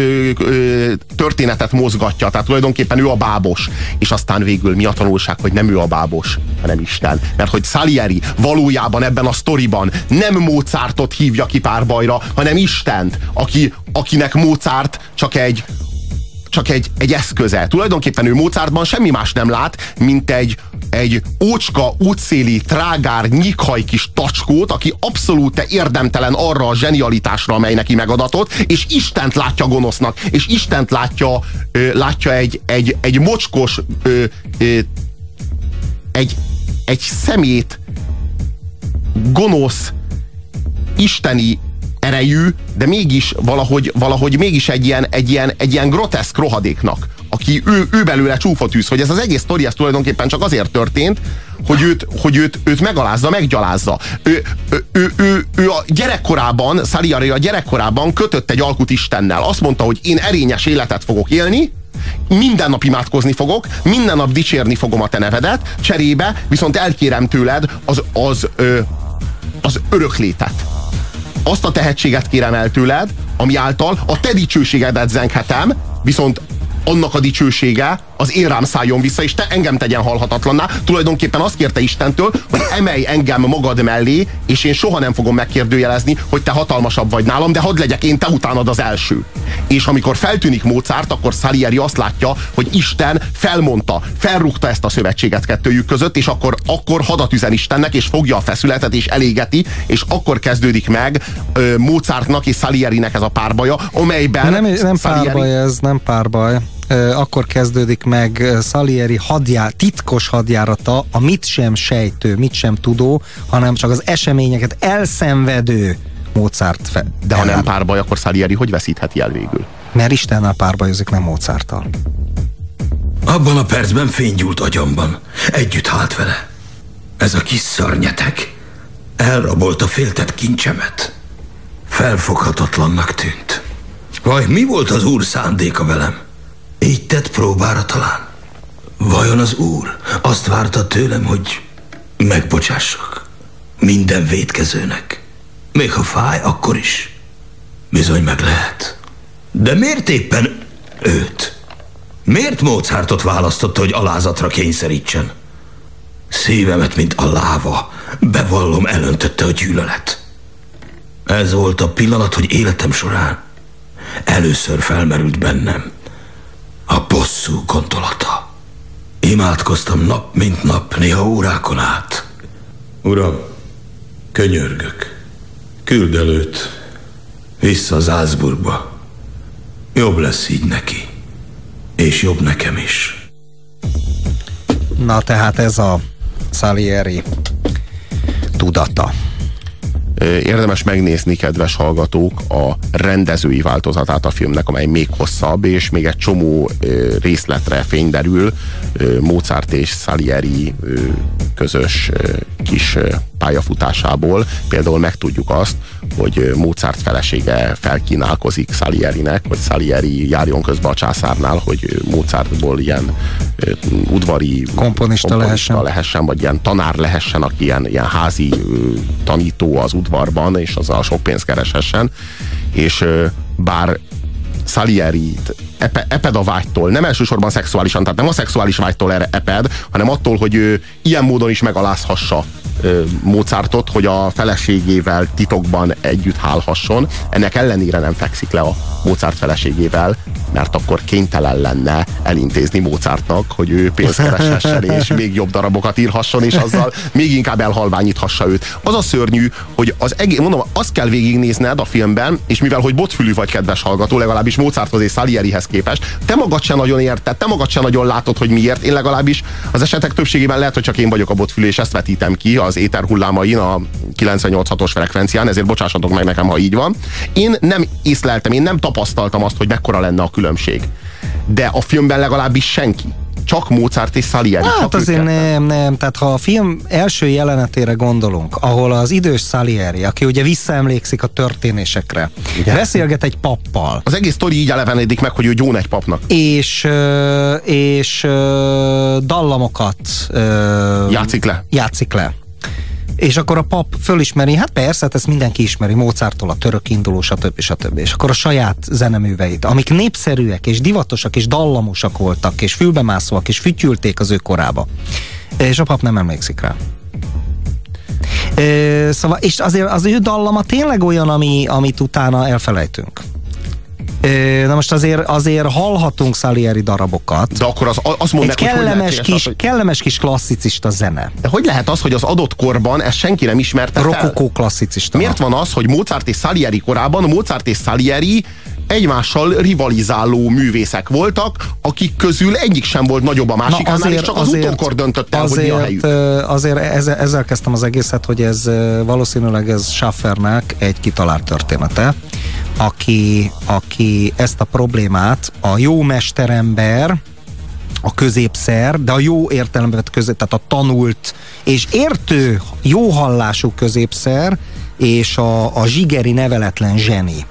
történetet 1.16 1.72
mozgatja, 1.72 2.28
tehát 2.28 2.46
tulajdonképpen 2.46 2.98
ő 2.98 3.08
a 3.08 3.16
bábos. 3.16 3.68
És 3.98 4.10
aztán 4.10 4.44
végül 4.44 4.74
mi 4.74 4.84
a 4.84 4.92
tanulság, 4.92 5.40
hogy 5.40 5.52
nem 5.52 5.68
ő 5.68 5.78
a 5.78 5.86
bábos, 5.86 6.38
hanem 6.60 6.80
Isten. 6.80 7.20
Mert 7.36 7.50
hogy 7.50 7.64
Salieri 7.64 8.22
valójában 8.36 9.02
ebben 9.02 9.26
a 9.26 9.32
sztoriban 9.32 9.92
nem 10.08 10.34
Mozartot 10.34 11.12
hívja 11.12 11.46
ki 11.46 11.58
párbajra, 11.58 12.20
hanem 12.34 12.56
Istent, 12.56 13.18
aki, 13.32 13.72
akinek 13.92 14.34
Mozart 14.34 15.00
csak 15.14 15.34
egy 15.34 15.64
csak 16.52 16.68
egy, 16.68 16.90
egy 16.98 17.12
eszköze. 17.12 17.66
Tulajdonképpen 17.66 18.26
ő 18.26 18.34
Mozartban 18.34 18.84
semmi 18.84 19.10
más 19.10 19.32
nem 19.32 19.50
lát, 19.50 19.94
mint 19.98 20.30
egy, 20.30 20.56
egy 20.90 21.22
ócska, 21.44 21.94
útszéli, 21.98 22.60
trágár, 22.60 23.28
nyikhaj 23.28 23.84
kis 23.84 24.10
tacskót, 24.14 24.72
aki 24.72 24.94
abszolút 25.00 25.66
érdemtelen 25.68 26.32
arra 26.32 26.68
a 26.68 26.74
zsenialitásra, 26.74 27.54
amely 27.54 27.74
neki 27.74 27.94
megadatott, 27.94 28.52
és 28.52 28.86
Istent 28.88 29.34
látja 29.34 29.66
gonosznak, 29.66 30.20
és 30.20 30.46
Istent 30.46 30.90
látja, 30.90 31.40
ö, 31.70 31.92
látja 31.94 32.34
egy, 32.34 32.60
egy, 32.66 32.96
egy 33.00 33.20
mocskos, 33.20 33.80
ö, 34.02 34.24
ö, 34.58 34.78
egy, 36.12 36.36
egy 36.84 37.00
szemét, 37.00 37.78
gonosz, 39.32 39.92
isteni 40.96 41.58
erejű, 42.02 42.48
de 42.76 42.86
mégis 42.86 43.34
valahogy, 43.42 43.92
valahogy 43.94 44.38
mégis 44.38 44.68
egy 44.68 44.86
ilyen, 44.86 45.06
egy, 45.10 45.30
ilyen, 45.30 45.52
egy 45.56 45.72
ilyen 45.72 45.90
groteszk 45.90 46.38
rohadéknak, 46.38 47.08
aki 47.28 47.62
ő, 47.66 47.88
ő 47.90 48.02
belőle 48.02 48.36
csúfotűz, 48.36 48.88
hogy 48.88 49.00
ez 49.00 49.10
az 49.10 49.18
egész 49.18 49.40
sztori 49.40 49.66
ez 49.66 49.74
tulajdonképpen 49.74 50.28
csak 50.28 50.42
azért 50.42 50.70
történt, 50.70 51.20
hogy 51.66 51.82
őt, 51.82 52.06
hogy 52.20 52.36
őt, 52.36 52.58
őt 52.64 52.80
megalázza, 52.80 53.30
meggyalázza. 53.30 53.98
Ő, 54.22 54.42
ő, 54.70 54.84
ő, 54.92 55.12
ő, 55.16 55.46
ő 55.56 55.70
a 55.70 55.84
gyerekkorában, 55.86 56.84
Salieri 56.84 57.30
a 57.30 57.38
gyerekkorában 57.38 58.12
kötött 58.12 58.50
egy 58.50 58.60
alkut 58.60 58.90
Istennel. 58.90 59.42
Azt 59.42 59.60
mondta, 59.60 59.84
hogy 59.84 59.98
én 60.02 60.18
erényes 60.18 60.66
életet 60.66 61.04
fogok 61.04 61.30
élni, 61.30 61.72
minden 62.28 62.70
nap 62.70 62.84
imádkozni 62.84 63.32
fogok, 63.32 63.66
minden 63.82 64.16
nap 64.16 64.32
dicsérni 64.32 64.74
fogom 64.74 65.02
a 65.02 65.08
te 65.08 65.18
nevedet, 65.18 65.74
cserébe 65.80 66.44
viszont 66.48 66.76
elkérem 66.76 67.28
tőled 67.28 67.64
az, 67.84 68.02
az, 68.12 68.48
az, 68.56 68.78
az 69.62 69.80
öröklétet 69.90 70.81
azt 71.42 71.64
a 71.64 71.72
tehetséget 71.72 72.28
kérem 72.28 72.54
el 72.54 72.70
tőled, 72.70 73.10
ami 73.36 73.56
által 73.56 73.98
a 74.06 74.20
te 74.20 74.32
dicsőségedet 74.32 75.08
zenghetem, 75.08 75.72
viszont 76.02 76.40
annak 76.84 77.14
a 77.14 77.20
dicsősége 77.20 77.98
az 78.22 78.36
én 78.36 78.48
rám 78.48 78.64
szálljon 78.64 79.00
vissza, 79.00 79.22
és 79.22 79.34
te 79.34 79.46
engem 79.48 79.76
tegyen 79.76 80.02
halhatatlanná. 80.02 80.68
Tulajdonképpen 80.84 81.40
azt 81.40 81.56
kérte 81.56 81.80
Istentől, 81.80 82.30
hogy 82.50 82.60
emelj 82.78 83.06
engem 83.06 83.40
magad 83.40 83.82
mellé, 83.82 84.26
és 84.46 84.64
én 84.64 84.72
soha 84.72 84.98
nem 84.98 85.12
fogom 85.12 85.34
megkérdőjelezni, 85.34 86.16
hogy 86.28 86.42
te 86.42 86.50
hatalmasabb 86.50 87.10
vagy 87.10 87.24
nálam, 87.24 87.52
de 87.52 87.60
hadd 87.60 87.78
legyek 87.78 88.04
én 88.04 88.18
te 88.18 88.26
utánad 88.26 88.68
az 88.68 88.80
első. 88.80 89.24
És 89.66 89.86
amikor 89.86 90.16
feltűnik 90.16 90.62
Mozart, 90.62 91.12
akkor 91.12 91.32
Salieri 91.32 91.76
azt 91.76 91.96
látja, 91.96 92.32
hogy 92.54 92.68
Isten 92.72 93.22
felmondta, 93.32 94.02
felrúgta 94.18 94.68
ezt 94.68 94.84
a 94.84 94.88
szövetséget 94.88 95.46
kettőjük 95.46 95.86
között, 95.86 96.16
és 96.16 96.26
akkor, 96.26 96.54
akkor 96.66 97.00
hadat 97.00 97.32
üzen 97.32 97.52
Istennek, 97.52 97.94
és 97.94 98.04
fogja 98.04 98.36
a 98.36 98.40
feszületet, 98.40 98.94
és 98.94 99.06
elégeti, 99.06 99.64
és 99.86 100.04
akkor 100.08 100.38
kezdődik 100.38 100.88
meg 100.88 101.22
ö, 101.52 101.76
Mozartnak 101.76 102.46
és 102.46 102.56
Salierinek 102.56 103.14
ez 103.14 103.22
a 103.22 103.28
párbaja, 103.28 103.76
amelyben... 103.92 104.52
Nem, 104.52 104.64
nem 104.82 104.96
Salieri... 104.96 105.26
párbaj 105.26 105.56
ez, 105.56 105.78
nem 105.78 106.00
párbaj 106.04 106.58
akkor 107.14 107.46
kezdődik 107.46 108.02
meg 108.02 108.42
Salieri 108.62 109.16
hadjá, 109.16 109.68
titkos 109.68 110.28
hadjárata, 110.28 111.04
a 111.10 111.20
mit 111.20 111.44
sem 111.44 111.74
sejtő, 111.74 112.36
mit 112.36 112.52
sem 112.52 112.74
tudó, 112.74 113.22
hanem 113.48 113.74
csak 113.74 113.90
az 113.90 114.02
eseményeket 114.06 114.76
elszenvedő 114.80 115.96
Mozart 116.34 116.88
fe. 116.88 117.04
De 117.26 117.34
ha 117.34 117.44
nem 117.44 117.62
párbaj, 117.62 117.98
akkor 117.98 118.16
Salieri 118.16 118.54
hogy 118.54 118.70
veszítheti 118.70 119.20
el 119.20 119.30
végül? 119.30 119.64
Mert 119.92 120.12
Istennel 120.12 120.54
párbajozik, 120.54 121.10
nem 121.10 121.22
Mozarttal. 121.22 121.86
Abban 123.24 123.56
a 123.56 123.64
percben 123.64 124.06
fénygyúlt 124.06 124.60
agyamban. 124.60 125.18
Együtt 125.52 125.86
hált 125.86 126.16
vele. 126.16 126.48
Ez 127.16 127.34
a 127.34 127.40
kis 127.40 127.60
szörnyetek 127.60 128.54
elrabolta 129.16 129.86
féltett 129.86 130.34
kincsemet. 130.34 131.12
Felfoghatatlannak 131.88 133.14
tűnt. 133.14 133.62
Vaj, 134.22 134.46
mi 134.46 134.64
volt 134.64 134.90
az 134.90 135.04
úr 135.04 135.24
szándéka 135.24 135.84
velem? 135.84 136.18
Így 136.82 137.06
tett 137.06 137.30
próbára 137.30 137.84
talán. 137.84 138.26
Vajon 138.96 139.38
az 139.38 139.54
úr 139.54 139.96
azt 140.22 140.46
várta 140.46 140.86
tőlem, 140.86 141.24
hogy 141.24 141.60
megbocsássak 142.16 143.28
minden 143.78 144.26
védkezőnek? 144.26 145.22
Még 145.72 145.92
ha 145.92 146.02
fáj, 146.02 146.40
akkor 146.42 146.76
is. 146.76 147.16
Bizony 147.90 148.22
meg 148.22 148.40
lehet. 148.40 148.98
De 149.50 149.74
miért 149.74 150.08
éppen 150.08 150.58
őt? 151.00 151.56
Miért 152.24 152.60
Mozartot 152.60 153.22
választotta, 153.22 153.80
hogy 153.80 153.92
alázatra 153.92 154.46
kényszerítsen? 154.46 155.32
Szívemet, 156.28 156.96
mint 156.96 157.14
a 157.14 157.32
láva, 157.32 157.92
bevallom, 158.20 158.86
elöntötte 158.86 159.44
a 159.44 159.50
gyűlölet. 159.50 160.24
Ez 161.24 161.52
volt 161.52 161.80
a 161.80 161.88
pillanat, 161.88 162.34
hogy 162.34 162.52
életem 162.52 162.92
során 162.92 163.42
először 164.24 164.80
felmerült 164.80 165.38
bennem, 165.38 165.92
a 166.92 167.06
bosszú 167.08 167.62
gondolata. 167.66 168.48
Imádkoztam 169.20 170.00
nap 170.00 170.34
mint 170.34 170.62
nap, 170.62 170.96
néha 170.96 171.28
órákon 171.28 171.78
át. 171.78 172.26
Uram, 173.02 173.36
könyörgök, 174.32 175.24
küld 175.84 176.14
előtt, 176.14 176.56
vissza 177.60 177.96
az 177.96 178.08
Ázburgba. 178.08 178.98
Jobb 179.94 180.18
lesz 180.18 180.48
így 180.48 180.64
neki, 180.64 181.08
és 181.96 182.22
jobb 182.22 182.40
nekem 182.40 182.76
is. 182.76 183.28
Na 184.98 185.20
tehát 185.20 185.58
ez 185.58 185.78
a 185.78 186.00
Salieri 186.50 187.22
tudata. 188.56 189.12
Érdemes 190.22 190.82
megnézni, 190.82 191.36
kedves 191.36 191.74
hallgatók, 191.74 192.40
a 192.48 192.76
rendezői 192.92 193.60
változatát 193.60 194.26
a 194.26 194.30
filmnek, 194.30 194.68
amely 194.68 194.86
még 194.86 195.08
hosszabb, 195.10 195.64
és 195.64 195.90
még 195.90 196.04
egy 196.04 196.16
csomó 196.16 196.70
részletre 197.20 197.82
fényderül 197.82 198.52
Mozart 199.20 199.72
és 199.72 199.88
Salieri 199.88 200.74
közös 201.54 202.10
kis 202.64 202.98
pályafutásából. 203.42 204.46
Például 204.68 204.98
megtudjuk 204.98 205.50
azt, 205.50 205.76
hogy 206.16 206.52
Mozart 206.54 207.02
felesége 207.02 207.74
felkínálkozik 207.80 208.72
Salierinek, 208.72 209.44
hogy 209.48 209.58
Salieri 209.58 210.28
járjon 210.28 210.62
közbe 210.62 210.88
a 210.88 210.94
császárnál, 210.94 211.60
hogy 211.64 212.00
Mozartból 212.10 212.78
ilyen 212.78 213.16
udvari 214.10 214.62
komponista, 214.62 214.74
komponista 214.74 215.36
lehessen. 215.36 215.82
lehessen, 215.82 216.26
vagy 216.26 216.40
ilyen 216.40 216.62
tanár 216.62 216.94
lehessen, 216.94 217.42
aki 217.42 217.64
ilyen, 217.64 217.86
ilyen 217.86 218.08
házi 218.08 218.54
tanító 219.24 219.76
az 219.76 219.92
udvarban, 219.92 220.56
és 220.56 220.74
azzal 220.74 221.02
sok 221.02 221.22
pénzt 221.22 221.44
kereshessen. 221.44 222.10
És 222.72 223.04
bár 223.56 223.98
Salieri 224.64 225.34
epe, 225.82 226.06
eped 226.08 226.36
a 226.36 226.42
vágytól, 226.42 226.90
nem 226.90 227.04
elsősorban 227.04 227.50
szexuálisan, 227.50 228.02
tehát 228.02 228.18
nem 228.18 228.28
a 228.28 228.32
szexuális 228.32 228.76
vágytól 228.76 229.12
eped, 229.12 229.66
hanem 229.90 230.10
attól, 230.10 230.36
hogy 230.36 230.54
ő 230.54 230.82
ilyen 231.02 231.24
módon 231.24 231.50
is 231.50 231.62
megalázhassa 231.62 232.44
Mozartot, 233.22 233.90
hogy 233.90 234.06
a 234.06 234.30
feleségével 234.34 235.28
titokban 235.34 235.94
együtt 236.00 236.36
hálhasson. 236.36 237.08
Ennek 237.30 237.54
ellenére 237.54 237.98
nem 237.98 238.12
fekszik 238.12 238.50
le 238.50 238.60
a 238.60 238.76
Mozart 239.04 239.36
feleségével, 239.36 240.16
mert 240.52 240.74
akkor 240.74 241.00
kénytelen 241.04 241.56
lenne 241.56 242.06
elintézni 242.22 242.78
Mozartnak, 242.78 243.52
hogy 243.52 243.70
ő 243.70 243.90
pénzt 243.90 244.16
kereshessen, 244.16 244.82
és 244.82 245.12
még 245.16 245.34
jobb 245.34 245.50
darabokat 245.50 245.98
írhasson, 245.98 246.42
és 246.42 246.54
azzal 246.54 246.92
még 247.12 247.32
inkább 247.32 247.60
elhalványíthassa 247.60 248.48
őt. 248.48 248.78
Az 248.82 248.94
a 248.94 249.02
szörnyű, 249.02 249.48
hogy 249.74 249.94
az 249.98 250.14
egész, 250.18 250.38
mondom, 250.38 250.62
azt 250.72 250.92
kell 250.92 251.08
végignézned 251.08 251.80
a 251.80 251.84
filmben, 251.84 252.38
és 252.46 252.60
mivel, 252.60 252.80
hogy 252.80 252.94
botfülű 252.94 253.34
vagy, 253.34 253.50
kedves 253.50 253.82
hallgató, 253.82 254.18
legalábbis 254.18 254.56
Mozarthoz 254.56 255.00
és 255.00 255.12
Salierihez 255.12 255.66
képest, 255.72 256.16
te 256.24 256.34
magad 256.34 256.62
sem 256.62 256.76
nagyon 256.76 257.00
érted, 257.00 257.36
te 257.36 257.46
magad 257.46 257.70
sem 257.70 257.82
nagyon 257.82 258.06
látod, 258.06 258.38
hogy 258.38 258.50
miért. 258.50 258.82
Én 258.82 258.92
legalábbis 258.92 259.42
az 259.70 259.82
esetek 259.82 260.12
többségében 260.12 260.58
lehet, 260.58 260.74
hogy 260.74 260.82
csak 260.82 260.98
én 260.98 261.08
vagyok 261.08 261.30
a 261.30 261.34
botfülű, 261.34 261.66
és 261.66 261.78
ezt 261.78 261.92
vetítem 261.92 262.34
ki 262.34 262.56
az 262.56 262.76
éter 262.76 263.04
hullámain 263.04 263.58
a 263.58 263.80
98-os 264.18 264.90
frekvencián, 264.92 265.48
ezért 265.48 265.66
bocsássatok 265.66 266.10
meg 266.10 266.24
nekem, 266.24 266.46
ha 266.46 266.58
így 266.58 266.74
van. 266.74 266.94
Én 267.32 267.56
nem 267.60 267.84
észleltem, 268.02 268.52
én 268.52 268.62
nem 268.62 268.78
tapasztaltam 268.78 269.44
azt, 269.44 269.56
hogy 269.56 269.68
mekkora 269.68 270.00
lenne 270.00 270.22
a 270.22 270.30
különbség. 270.30 270.82
De 271.46 271.70
a 271.72 271.80
filmben 271.80 272.18
legalábbis 272.18 272.70
senki 272.70 273.04
csak 273.44 273.68
Mozart 273.68 274.16
és 274.16 274.24
Salieri. 274.24 274.66
Hát 274.80 274.94
azért 274.94 275.24
nem, 275.24 275.62
nem. 275.62 275.96
Tehát 275.96 276.16
ha 276.16 276.32
a 276.32 276.36
film 276.36 276.80
első 276.88 277.28
jelenetére 277.28 277.92
gondolunk, 277.92 278.56
ahol 278.56 278.92
az 278.92 279.10
idős 279.10 279.42
Salieri, 279.42 280.04
aki 280.04 280.24
ugye 280.24 280.42
visszaemlékszik 280.42 281.22
a 281.22 281.26
történésekre, 281.26 282.30
Igen. 282.58 282.74
beszélget 282.74 283.24
egy 283.24 283.36
pappal. 283.36 284.00
Az 284.04 284.14
egész 284.14 284.34
sztori 284.34 284.56
így 284.56 284.70
elevenedik 284.70 285.20
meg, 285.20 285.30
hogy 285.30 285.46
ő 285.46 285.54
gyón 285.54 285.76
egy 285.76 285.86
papnak. 285.86 286.20
És, 286.26 286.88
és 287.64 288.26
dallamokat 289.24 289.96
játszik 291.10 291.44
le. 291.44 291.64
Játszik 291.70 292.12
le 292.12 292.34
És 293.16 293.36
akkor 293.36 293.58
a 293.58 293.62
pap 293.62 293.94
fölismeri, 294.00 294.54
hát 294.54 294.70
persze, 294.70 295.04
hát 295.04 295.14
ezt 295.14 295.26
mindenki 295.26 295.62
ismeri, 295.62 295.94
Mozarttól 295.94 296.50
a 296.50 296.56
török 296.56 296.90
induló, 296.90 297.20
stb. 297.20 297.60
stb. 297.60 297.98
És 297.98 298.12
akkor 298.12 298.30
a 298.30 298.32
saját 298.32 298.76
zeneműveit, 298.90 299.64
amik 299.64 299.90
népszerűek 299.90 300.66
és 300.66 300.80
divatosak 300.80 301.36
és 301.36 301.46
dallamosak 301.46 302.18
voltak, 302.18 302.62
és 302.62 302.74
fülbemászóak, 302.74 303.48
és 303.48 303.58
fütyülték 303.58 304.20
az 304.20 304.30
ő 304.30 304.36
korába. 304.36 304.86
És 305.58 305.78
a 305.78 305.84
pap 305.84 306.02
nem 306.02 306.18
emlékszik 306.18 306.60
rá. 306.60 306.76
Szóval, 309.10 309.38
és 309.40 309.58
azért 309.58 309.90
az 309.90 310.04
ő 310.04 310.18
dallama 310.18 310.62
tényleg 310.62 311.02
olyan, 311.02 311.28
ami, 311.28 311.66
amit 311.66 312.00
utána 312.00 312.48
elfelejtünk. 312.48 313.20
Na 314.66 314.74
most 314.74 314.92
azért, 314.92 315.28
azért 315.28 315.72
hallhatunk 315.72 316.36
Salieri 316.36 316.80
darabokat. 316.80 317.52
De 317.52 317.64
akkor 317.64 317.88
az, 317.88 317.96
azt 318.18 318.32
mondd 318.32 318.50
Egy 318.50 318.60
meg, 318.60 318.72
kellemes, 318.74 319.16
hogy 319.16 319.24
kis, 319.24 319.34
az, 319.34 319.42
hogy... 319.44 319.56
kellemes 319.56 320.02
kis 320.02 320.18
klasszicista 320.18 320.90
zene. 320.90 321.32
De 321.40 321.48
hogy 321.48 321.64
lehet 321.64 321.88
az, 321.88 322.00
hogy 322.00 322.12
az 322.12 322.22
adott 322.22 322.56
korban 322.56 323.02
ezt 323.02 323.16
senki 323.16 323.44
nem 323.44 323.58
ismerte 323.58 324.00
Rokokó 324.00 324.50
klasszicista. 324.50 325.18
Miért 325.18 325.38
van 325.38 325.52
az, 325.52 325.72
hogy 325.72 325.88
Mozart 325.88 326.28
és 326.28 326.36
Salieri 326.36 326.78
korában 326.78 327.22
Mozart 327.22 327.66
és 327.66 327.78
Salieri 327.84 328.44
egymással 328.86 329.54
rivalizáló 329.54 330.48
művészek 330.48 331.08
voltak, 331.08 331.68
akik 331.82 332.16
közül 332.16 332.56
egyik 332.56 332.84
sem 332.84 333.04
volt 333.04 333.22
nagyobb 333.22 333.50
a 333.50 333.56
másikánál, 333.56 334.00
azért, 334.00 334.14
és 334.14 334.20
csak 334.20 334.36
az 334.36 334.48
azért, 334.48 334.64
utókor 334.64 334.94
döntött 334.94 335.34
el, 335.34 335.42
azért, 335.42 335.70
hogy 335.70 335.76
mi 335.76 335.80
a 335.80 335.84
helyük. 335.84 336.04
Azért 336.50 336.78
ezzel, 336.78 337.16
ezzel 337.16 337.44
kezdtem 337.44 337.72
az 337.72 337.82
egészet, 337.82 338.24
hogy 338.24 338.42
ez 338.42 338.64
valószínűleg 339.04 339.70
ez 339.70 339.90
Schaffernek 339.90 340.74
egy 340.78 341.00
kitalált 341.00 341.44
története, 341.44 342.14
aki, 342.76 343.50
aki 343.64 344.32
ezt 344.36 344.60
a 344.60 344.64
problémát 344.64 345.52
a 345.60 345.78
jó 345.78 346.02
mesterember, 346.02 347.20
a 348.00 348.14
középszer, 348.14 349.00
de 349.00 349.12
a 349.12 349.18
jó 349.18 349.50
értelemben 349.50 350.02
közép, 350.12 350.36
tehát 350.36 350.52
a 350.52 350.60
tanult 350.68 351.34
és 351.64 351.86
értő, 351.90 352.60
jó 352.82 353.10
hallású 353.10 353.72
középszer, 353.76 354.58
és 354.96 355.36
a, 355.36 355.76
a 355.76 355.86
zsigeri 355.86 356.32
neveletlen 356.32 356.98
zseni 356.98 357.46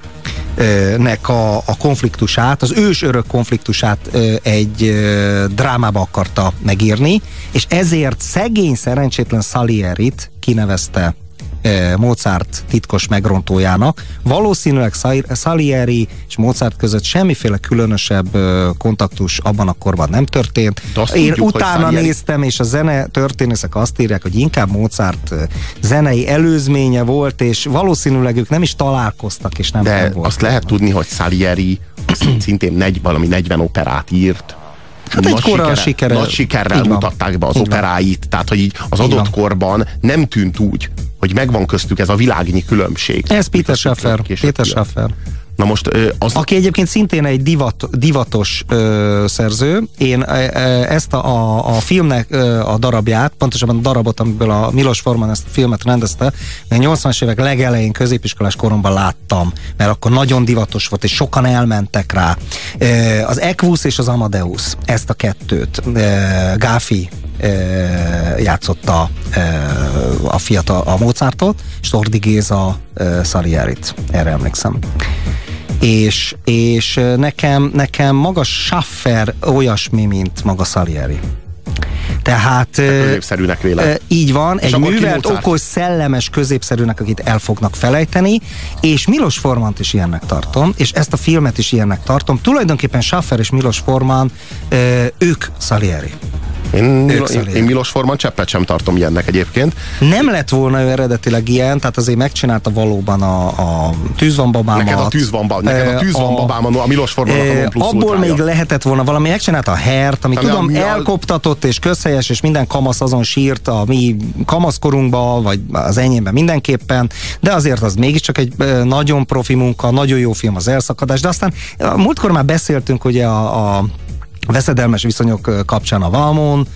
nek 0.98 1.30
a, 1.30 1.58
a 1.58 1.78
konfliktusát, 1.78 2.62
az 2.62 2.72
ős 2.72 3.02
örök 3.02 3.28
konfliktusát 3.28 4.10
egy 4.44 4.94
drámába 5.56 6.00
akarta 6.00 6.54
megírni, 6.64 7.22
és 7.52 7.66
ezért 7.70 8.22
szegény, 8.22 8.76
szerencsétlen 8.76 9.42
Salierit 9.42 10.32
kinevezte 10.40 11.16
Mozart 11.98 12.64
titkos 12.70 13.08
megrontójának. 13.08 14.06
Valószínűleg 14.24 14.94
Salieri 15.36 16.08
és 16.28 16.38
Mozart 16.38 16.76
között 16.78 17.04
semmiféle 17.04 17.58
különösebb 17.58 18.28
kontaktus 18.78 19.38
abban 19.38 19.68
a 19.68 19.74
korban 19.74 20.10
nem 20.10 20.26
történt. 20.26 20.82
Én 21.16 21.28
tudjuk, 21.28 21.48
utána 21.48 21.90
néztem, 21.90 22.44
és 22.44 22.60
a 22.60 22.64
zene 22.64 23.06
történészek 23.06 23.76
azt 23.76 24.02
írják, 24.02 24.22
hogy 24.22 24.36
inkább 24.36 24.72
Mozart 24.72 25.34
zenei 25.82 26.28
előzménye 26.28 27.02
volt, 27.04 27.42
és 27.42 27.66
valószínűleg 27.66 28.38
ők 28.38 28.50
nem 28.50 28.62
is 28.62 28.76
találkoztak, 28.76 29.60
és 29.60 29.72
nem, 29.72 29.84
De 29.84 30.02
nem 30.02 30.12
volt. 30.14 30.28
azt 30.28 30.42
lehet 30.42 30.66
tudni, 30.66 30.90
hogy 30.90 31.08
Salieri 31.08 31.80
szintén 32.40 32.74
negy, 32.74 33.02
valami 33.02 33.28
40 33.28 33.60
operát 33.60 34.12
írt, 34.12 34.56
Hát 35.12 35.24
nagy, 35.24 35.42
sikere, 35.42 35.76
sikere, 35.76 36.14
nagy 36.14 36.30
sikerrel 36.30 36.84
mutatták 36.84 37.38
be 37.38 37.46
az 37.48 37.56
így 37.56 37.62
operáit, 37.62 38.18
van. 38.20 38.30
tehát 38.30 38.50
hogy 38.50 38.60
így 38.60 38.74
az 38.90 39.00
így 39.00 39.06
adott 39.06 39.18
van. 39.20 39.32
korban 39.32 39.88
nem 40.02 40.28
tűnt 40.28 40.60
úgy, 40.60 40.90
hogy 41.20 41.34
megvan 41.34 41.66
köztük 41.66 42.00
ez 42.00 42.10
a 42.10 42.16
világnyi 42.16 42.66
különbség. 42.66 43.26
Ez 43.28 43.48
Peter 43.48 43.76
Schaffer. 43.76 44.22
Peter 44.42 44.66
Schaffer. 44.66 45.10
Na 45.62 45.68
most 45.68 45.90
az... 46.18 46.34
Aki 46.36 46.56
egyébként 46.56 46.88
szintén 46.88 47.26
egy 47.26 47.44
divat, 47.44 47.98
divatos 47.98 48.64
ö, 48.68 49.26
szerző. 49.28 49.84
Én 49.98 50.24
ezt 50.24 51.14
a, 51.14 51.26
a, 51.26 51.68
a 51.76 51.80
filmnek 51.80 52.28
ö, 52.30 52.60
a 52.60 52.78
darabját, 52.78 53.34
pontosabban 53.38 53.78
a 53.78 53.80
darabot, 53.80 54.20
amiből 54.20 54.52
a 54.52 54.72
Milos 54.72 55.00
Forman 55.00 55.30
ezt 55.30 55.44
a 55.46 55.50
filmet 55.52 55.84
rendezte, 55.84 56.32
én 56.72 56.80
80-as 56.82 57.24
évek 57.24 57.40
legelején 57.40 57.92
középiskolás 57.92 58.56
koromban 58.56 58.94
láttam, 58.94 59.54
mert 59.78 59.90
akkor 59.90 60.12
nagyon 60.12 60.46
divatos 60.46 60.88
volt, 60.88 61.04
és 61.04 61.14
sokan 61.14 61.46
elmentek 61.46 62.14
rá. 62.14 62.38
Ö, 62.78 62.88
az 63.26 63.40
Equus 63.40 63.84
és 63.84 64.00
az 64.00 64.08
Amadeus, 64.08 64.76
ezt 64.86 65.10
a 65.10 65.14
kettőt 65.14 65.82
ö, 65.94 66.00
Gáfi 66.56 67.10
játszotta 68.38 69.10
a 70.24 70.38
fiatal 70.38 70.82
a 70.86 70.98
Mozartot, 70.98 71.62
és 71.82 71.90
Tordi 71.90 72.18
Géza 72.18 72.78
Salierit, 73.24 73.96
erre 74.12 74.30
emlékszem 74.30 74.80
és, 75.82 76.36
és 76.44 77.00
nekem, 77.18 77.72
nekem 77.74 78.16
maga 78.16 78.44
Schaffer 78.44 79.34
olyasmi, 79.46 80.06
mint 80.06 80.44
maga 80.44 80.64
Salieri. 80.64 81.20
Tehát 82.24 82.68
középszerűnek 82.72 83.62
vélem. 83.62 83.96
Így 84.08 84.34
van, 84.34 84.60
és 84.60 84.72
egy 84.72 84.80
művelt, 84.80 85.26
okos, 85.26 85.60
szellemes 85.60 86.30
középszerűnek, 86.30 87.00
akit 87.00 87.20
el 87.20 87.40
fognak 87.40 87.76
felejteni, 87.76 88.42
és 88.82 89.08
Milos 89.08 89.38
Formant 89.38 89.80
is 89.80 89.94
ilyennek 89.94 90.26
tartom, 90.26 90.74
és 90.78 90.92
ezt 90.92 91.14
a 91.14 91.18
filmet 91.18 91.58
is 91.58 91.72
ilyennek 91.72 92.04
tartom. 92.04 92.42
Tulajdonképpen 92.42 93.02
Schaffer 93.02 93.40
és 93.40 93.50
Milos 93.50 93.80
Forman, 93.80 94.32
ők 95.18 95.46
Salieri. 95.60 96.12
Én, 96.74 97.10
én, 97.10 97.46
én 97.56 97.64
Milos 97.64 97.90
Forman 97.90 98.18
cseppet 98.18 98.48
sem 98.48 98.64
tartom 98.64 98.96
ilyennek 98.96 99.28
egyébként. 99.28 99.74
Nem 100.00 100.30
lett 100.30 100.50
volna 100.50 100.82
ő 100.82 100.90
eredetileg 100.90 101.50
ilyen, 101.50 101.80
tehát 101.80 101.98
azért 101.98 102.18
megcsinálta 102.18 102.72
valóban 102.72 103.22
a, 103.22 103.48
a 103.48 103.90
tűz 104.18 104.36
van 104.36 104.52
babámat. 104.52 104.84
Neked 104.84 105.00
a 105.00 105.08
tűz 105.08 105.30
van, 105.30 105.48
ba, 105.48 105.62
neked 105.62 105.96
a, 105.96 106.00
tűz 106.00 106.14
van 106.14 106.36
babám, 106.36 106.66
a, 106.66 106.84
a 106.84 106.88
Milos 106.88 107.12
Formannak 107.12 107.66
a 107.66 107.70
plusz 107.70 107.88
Abból 107.88 108.10
ultrája. 108.10 108.34
még 108.34 108.46
lehetett 108.46 108.82
volna 108.82 109.04
valami, 109.04 109.30
megcsinálta 109.30 109.72
a 109.72 109.76
hert, 109.76 110.26
ami 110.26 110.36
tudom, 110.36 110.72
a, 110.74 110.78
elkoptatott 110.78 111.64
és 111.64 111.80
közhelyes, 111.80 112.30
és 112.30 112.42
minden 112.42 112.68
kamasz 112.68 113.02
azon 113.02 113.24
sírt 113.24 113.68
a 113.68 113.84
mi 113.88 114.16
kamaszkorunkba, 114.46 115.42
vagy 115.42 115.60
az 115.72 115.98
enyémben 115.98 116.34
mindenképpen, 116.34 117.10
de 117.40 117.54
azért 117.54 117.82
az 117.82 117.96
mégiscsak 117.96 118.38
egy 118.38 118.54
nagyon 118.84 119.26
profi 119.26 119.56
munka, 119.56 119.92
nagyon 119.92 120.20
jó 120.20 120.32
film 120.32 120.56
az 120.56 120.68
elszakadás, 120.68 121.22
de 121.22 121.28
aztán 121.28 121.54
múltkor 121.96 122.32
már 122.32 122.46
beszéltünk 122.46 123.06
ugye 123.06 123.26
a, 123.26 123.78
a 123.78 123.86
veszedelmes 124.48 125.04
viszonyok 125.04 125.66
kapcsán 125.66 126.02
a 126.02 126.10
Valmon, 126.10 126.68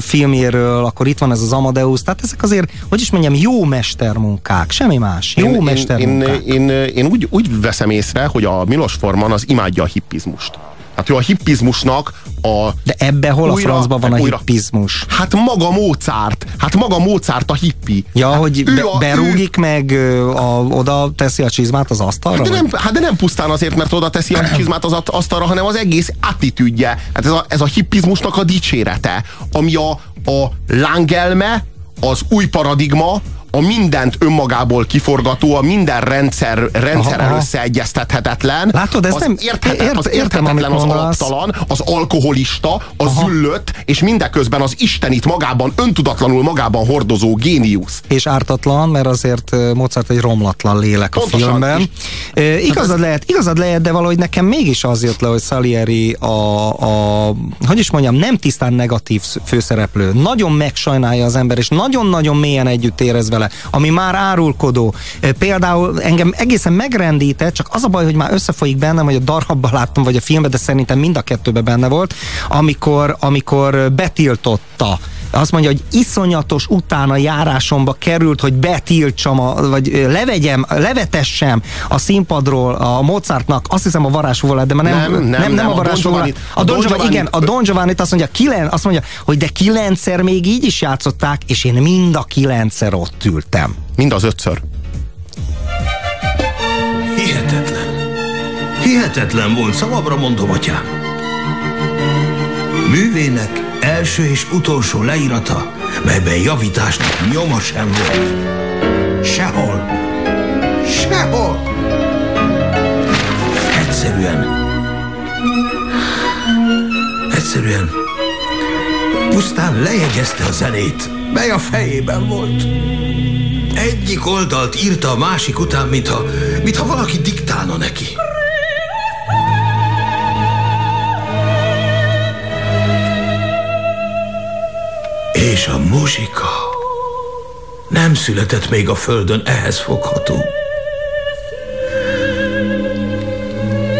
filmjéről, 0.00 0.84
akkor 0.84 1.06
itt 1.06 1.18
van 1.18 1.32
ez 1.32 1.40
az 1.40 1.52
Amadeus, 1.52 2.02
tehát 2.02 2.20
ezek 2.22 2.42
azért, 2.42 2.72
hogy 2.88 3.00
is 3.00 3.10
mondjam, 3.10 3.34
jó 3.34 3.64
mestermunkák, 3.64 4.70
semmi 4.70 4.96
más, 4.96 5.36
jó 5.36 5.50
én, 5.50 5.62
mestermunkák. 5.62 6.42
Én, 6.44 6.68
én, 6.68 6.88
én 6.88 7.06
úgy, 7.06 7.26
úgy 7.30 7.60
veszem 7.60 7.90
észre, 7.90 8.26
hogy 8.26 8.44
a 8.44 8.64
Milos 8.64 8.92
Forman 8.92 9.32
az 9.32 9.44
imádja 9.48 9.82
a 9.82 9.86
hippizmust. 9.86 10.58
Hát 10.96 11.10
ő 11.10 11.14
a 11.14 11.20
hippizmusnak 11.20 12.12
a... 12.42 12.70
De 12.84 12.94
ebbe 12.98 13.30
hol 13.30 13.50
újra, 13.50 13.70
a 13.70 13.72
francban 13.72 14.00
van 14.00 14.12
a 14.12 14.18
újra, 14.18 14.36
hippizmus? 14.36 15.04
Hát 15.08 15.34
maga 15.34 15.70
Mozart. 15.70 16.46
Hát 16.58 16.76
maga 16.76 16.98
Mozart 16.98 17.50
a 17.50 17.54
hippi. 17.54 18.04
Ja, 18.12 18.30
hát 18.30 18.38
hogy 18.38 18.64
be, 18.64 18.82
a, 18.82 18.98
berúgik 18.98 19.56
ő... 19.56 19.60
meg, 19.60 19.90
a, 20.36 20.62
oda 20.62 21.12
teszi 21.16 21.42
a 21.42 21.50
csizmát 21.50 21.90
az 21.90 22.00
asztalra? 22.00 22.38
Hát 22.38 22.48
de, 22.48 22.54
nem, 22.54 22.68
hát 22.72 22.92
de 22.92 23.00
nem 23.00 23.16
pusztán 23.16 23.50
azért, 23.50 23.76
mert 23.76 23.92
oda 23.92 24.10
teszi 24.10 24.34
a 24.34 24.50
csizmát 24.56 24.84
az 24.84 24.92
asztalra, 25.06 25.46
hanem 25.46 25.64
az 25.64 25.76
egész 25.76 26.12
attitűdje. 26.20 26.88
Hát 27.14 27.24
ez 27.24 27.30
a, 27.30 27.44
ez 27.48 27.60
a 27.60 27.66
hippizmusnak 27.66 28.36
a 28.36 28.44
dicsérete, 28.44 29.24
ami 29.52 29.74
a, 29.74 29.90
a 30.30 30.52
lángelme, 30.68 31.64
az 32.00 32.20
új 32.28 32.46
paradigma, 32.46 33.20
a 33.56 33.60
mindent 33.60 34.16
önmagából 34.18 34.86
kiforgató, 34.86 35.54
a 35.54 35.60
minden 35.60 36.00
rendszer, 36.00 36.68
rendszerrel 36.72 37.26
aha, 37.26 37.36
összeegyeztethetetlen. 37.36 38.70
Látod, 38.72 39.04
ez 39.06 39.14
az 39.14 39.20
nem 39.20 39.36
érthet, 39.40 39.80
ért, 39.82 39.96
az 39.96 40.10
érthetetlen, 40.10 40.72
az 40.72 40.82
alaptalan, 40.82 41.54
az 41.68 41.80
alkoholista, 41.80 42.74
az 42.96 43.06
aha. 43.06 43.26
züllött, 43.26 43.72
és 43.84 44.00
mindeközben 44.00 44.60
az 44.60 44.74
Istenit 44.78 45.24
magában, 45.24 45.72
öntudatlanul 45.76 46.42
magában 46.42 46.86
hordozó 46.86 47.34
géniusz. 47.34 48.00
És 48.08 48.26
ártatlan, 48.26 48.88
mert 48.88 49.06
azért 49.06 49.74
Mozart 49.74 50.10
egy 50.10 50.20
romlatlan 50.20 50.78
lélek 50.78 51.10
Pontosan, 51.10 51.40
a 51.40 51.50
filmben. 51.50 51.90
E, 52.34 52.60
igazad, 52.60 52.94
ez... 52.94 53.00
lehet, 53.00 53.24
igazad 53.26 53.58
lehet, 53.58 53.80
de 53.80 53.92
valahogy 53.92 54.18
nekem 54.18 54.44
mégis 54.44 54.84
az 54.84 55.02
jött 55.02 55.20
le, 55.20 55.28
hogy 55.28 55.42
Salieri 55.42 56.12
a, 56.12 56.68
a 56.68 57.34
hogy 57.66 57.78
is 57.78 57.90
mondjam, 57.90 58.14
nem 58.14 58.36
tisztán 58.36 58.72
negatív 58.72 59.22
főszereplő. 59.44 60.12
Nagyon 60.12 60.52
megsajnálja 60.52 61.24
az 61.24 61.36
ember, 61.36 61.58
és 61.58 61.68
nagyon-nagyon 61.68 62.36
mélyen 62.36 62.66
együtt 62.66 63.00
érez 63.00 63.30
vele 63.30 63.45
ami 63.70 63.90
már 63.90 64.14
árulkodó. 64.14 64.94
Például 65.38 66.02
engem 66.02 66.32
egészen 66.36 66.72
megrendített, 66.72 67.54
csak 67.54 67.68
az 67.70 67.84
a 67.84 67.88
baj, 67.88 68.04
hogy 68.04 68.14
már 68.14 68.32
összefolyik 68.32 68.76
bennem, 68.76 69.04
hogy 69.04 69.14
a 69.14 69.18
darabban 69.18 69.72
láttam, 69.72 70.04
vagy 70.04 70.16
a 70.16 70.20
filmben, 70.20 70.50
de 70.50 70.56
szerintem 70.56 70.98
mind 70.98 71.16
a 71.16 71.22
kettőben 71.22 71.64
benne 71.64 71.88
volt, 71.88 72.14
amikor, 72.48 73.16
amikor 73.20 73.92
betiltotta 73.92 74.98
azt 75.40 75.52
mondja, 75.52 75.70
hogy 75.70 75.82
iszonyatos 75.92 76.66
utána 76.68 77.16
járásomba 77.16 77.96
került, 77.98 78.40
hogy 78.40 78.52
betiltsam, 78.52 79.40
a, 79.40 79.68
vagy 79.68 80.06
levegyem, 80.08 80.64
levetessem 80.68 81.62
a 81.88 81.98
színpadról 81.98 82.74
a 82.74 83.02
Mozartnak, 83.02 83.66
azt 83.68 83.84
hiszem 83.84 84.04
a 84.04 84.08
varázsfúvolát, 84.08 84.66
de 84.66 84.74
már 84.74 84.84
nem, 84.84 84.94
nem, 84.94 85.10
nem, 85.10 85.22
nem, 85.22 85.40
nem, 85.40 85.52
nem 85.52 85.68
a 85.68 85.74
varázsfúvolát. 85.74 86.34
A, 86.54 86.60
a 86.60 86.64
Don 86.64 86.80
Giovanni, 86.80 87.04
igen, 87.04 87.28
a 87.30 87.38
Don 87.38 87.62
Giovanni 87.62 87.92
azt 87.96 88.10
mondja, 88.10 88.28
kilen, 88.32 88.68
azt 88.68 88.84
mondja, 88.84 89.02
hogy 89.24 89.36
de 89.36 89.46
kilencszer 89.46 90.22
még 90.22 90.46
így 90.46 90.64
is 90.64 90.80
játszották, 90.80 91.42
és 91.46 91.64
én 91.64 91.74
mind 91.74 92.16
a 92.16 92.22
kilencszer 92.22 92.94
ott 92.94 93.24
ültem. 93.24 93.74
Mind 93.96 94.12
az 94.12 94.24
ötször. 94.24 94.60
Hihetetlen. 97.16 97.94
Hihetetlen 98.82 99.54
volt, 99.54 99.74
szavabra 99.74 100.16
mondom, 100.16 100.50
atyám. 100.50 100.82
Művének 102.90 103.65
első 103.80 104.24
és 104.24 104.46
utolsó 104.52 105.02
leírata 105.02 105.74
melyben 106.04 106.36
javításnak 106.36 107.32
nyoma 107.32 107.60
sem 107.60 107.86
volt. 107.86 109.24
Sehol. 109.26 109.86
Sehol. 110.86 111.62
Egyszerűen. 113.86 114.46
Egyszerűen. 117.34 117.90
Pusztán 119.30 119.82
lejegyezte 119.82 120.44
a 120.44 120.52
zenét, 120.52 121.10
mely 121.32 121.50
a 121.50 121.58
fejében 121.58 122.28
volt. 122.28 122.62
Egyik 123.74 124.26
oldalt 124.26 124.82
írta 124.82 125.10
a 125.10 125.16
másik 125.16 125.58
után, 125.58 125.88
mintha, 125.88 126.24
mintha 126.62 126.86
valaki 126.86 127.18
diktálna 127.18 127.76
neki. 127.76 128.06
És 135.52 135.66
a 135.66 135.78
muzsika 135.78 136.48
nem 137.88 138.14
született 138.14 138.70
még 138.70 138.88
a 138.88 138.94
földön 138.94 139.42
ehhez 139.44 139.78
fogható. 139.78 140.44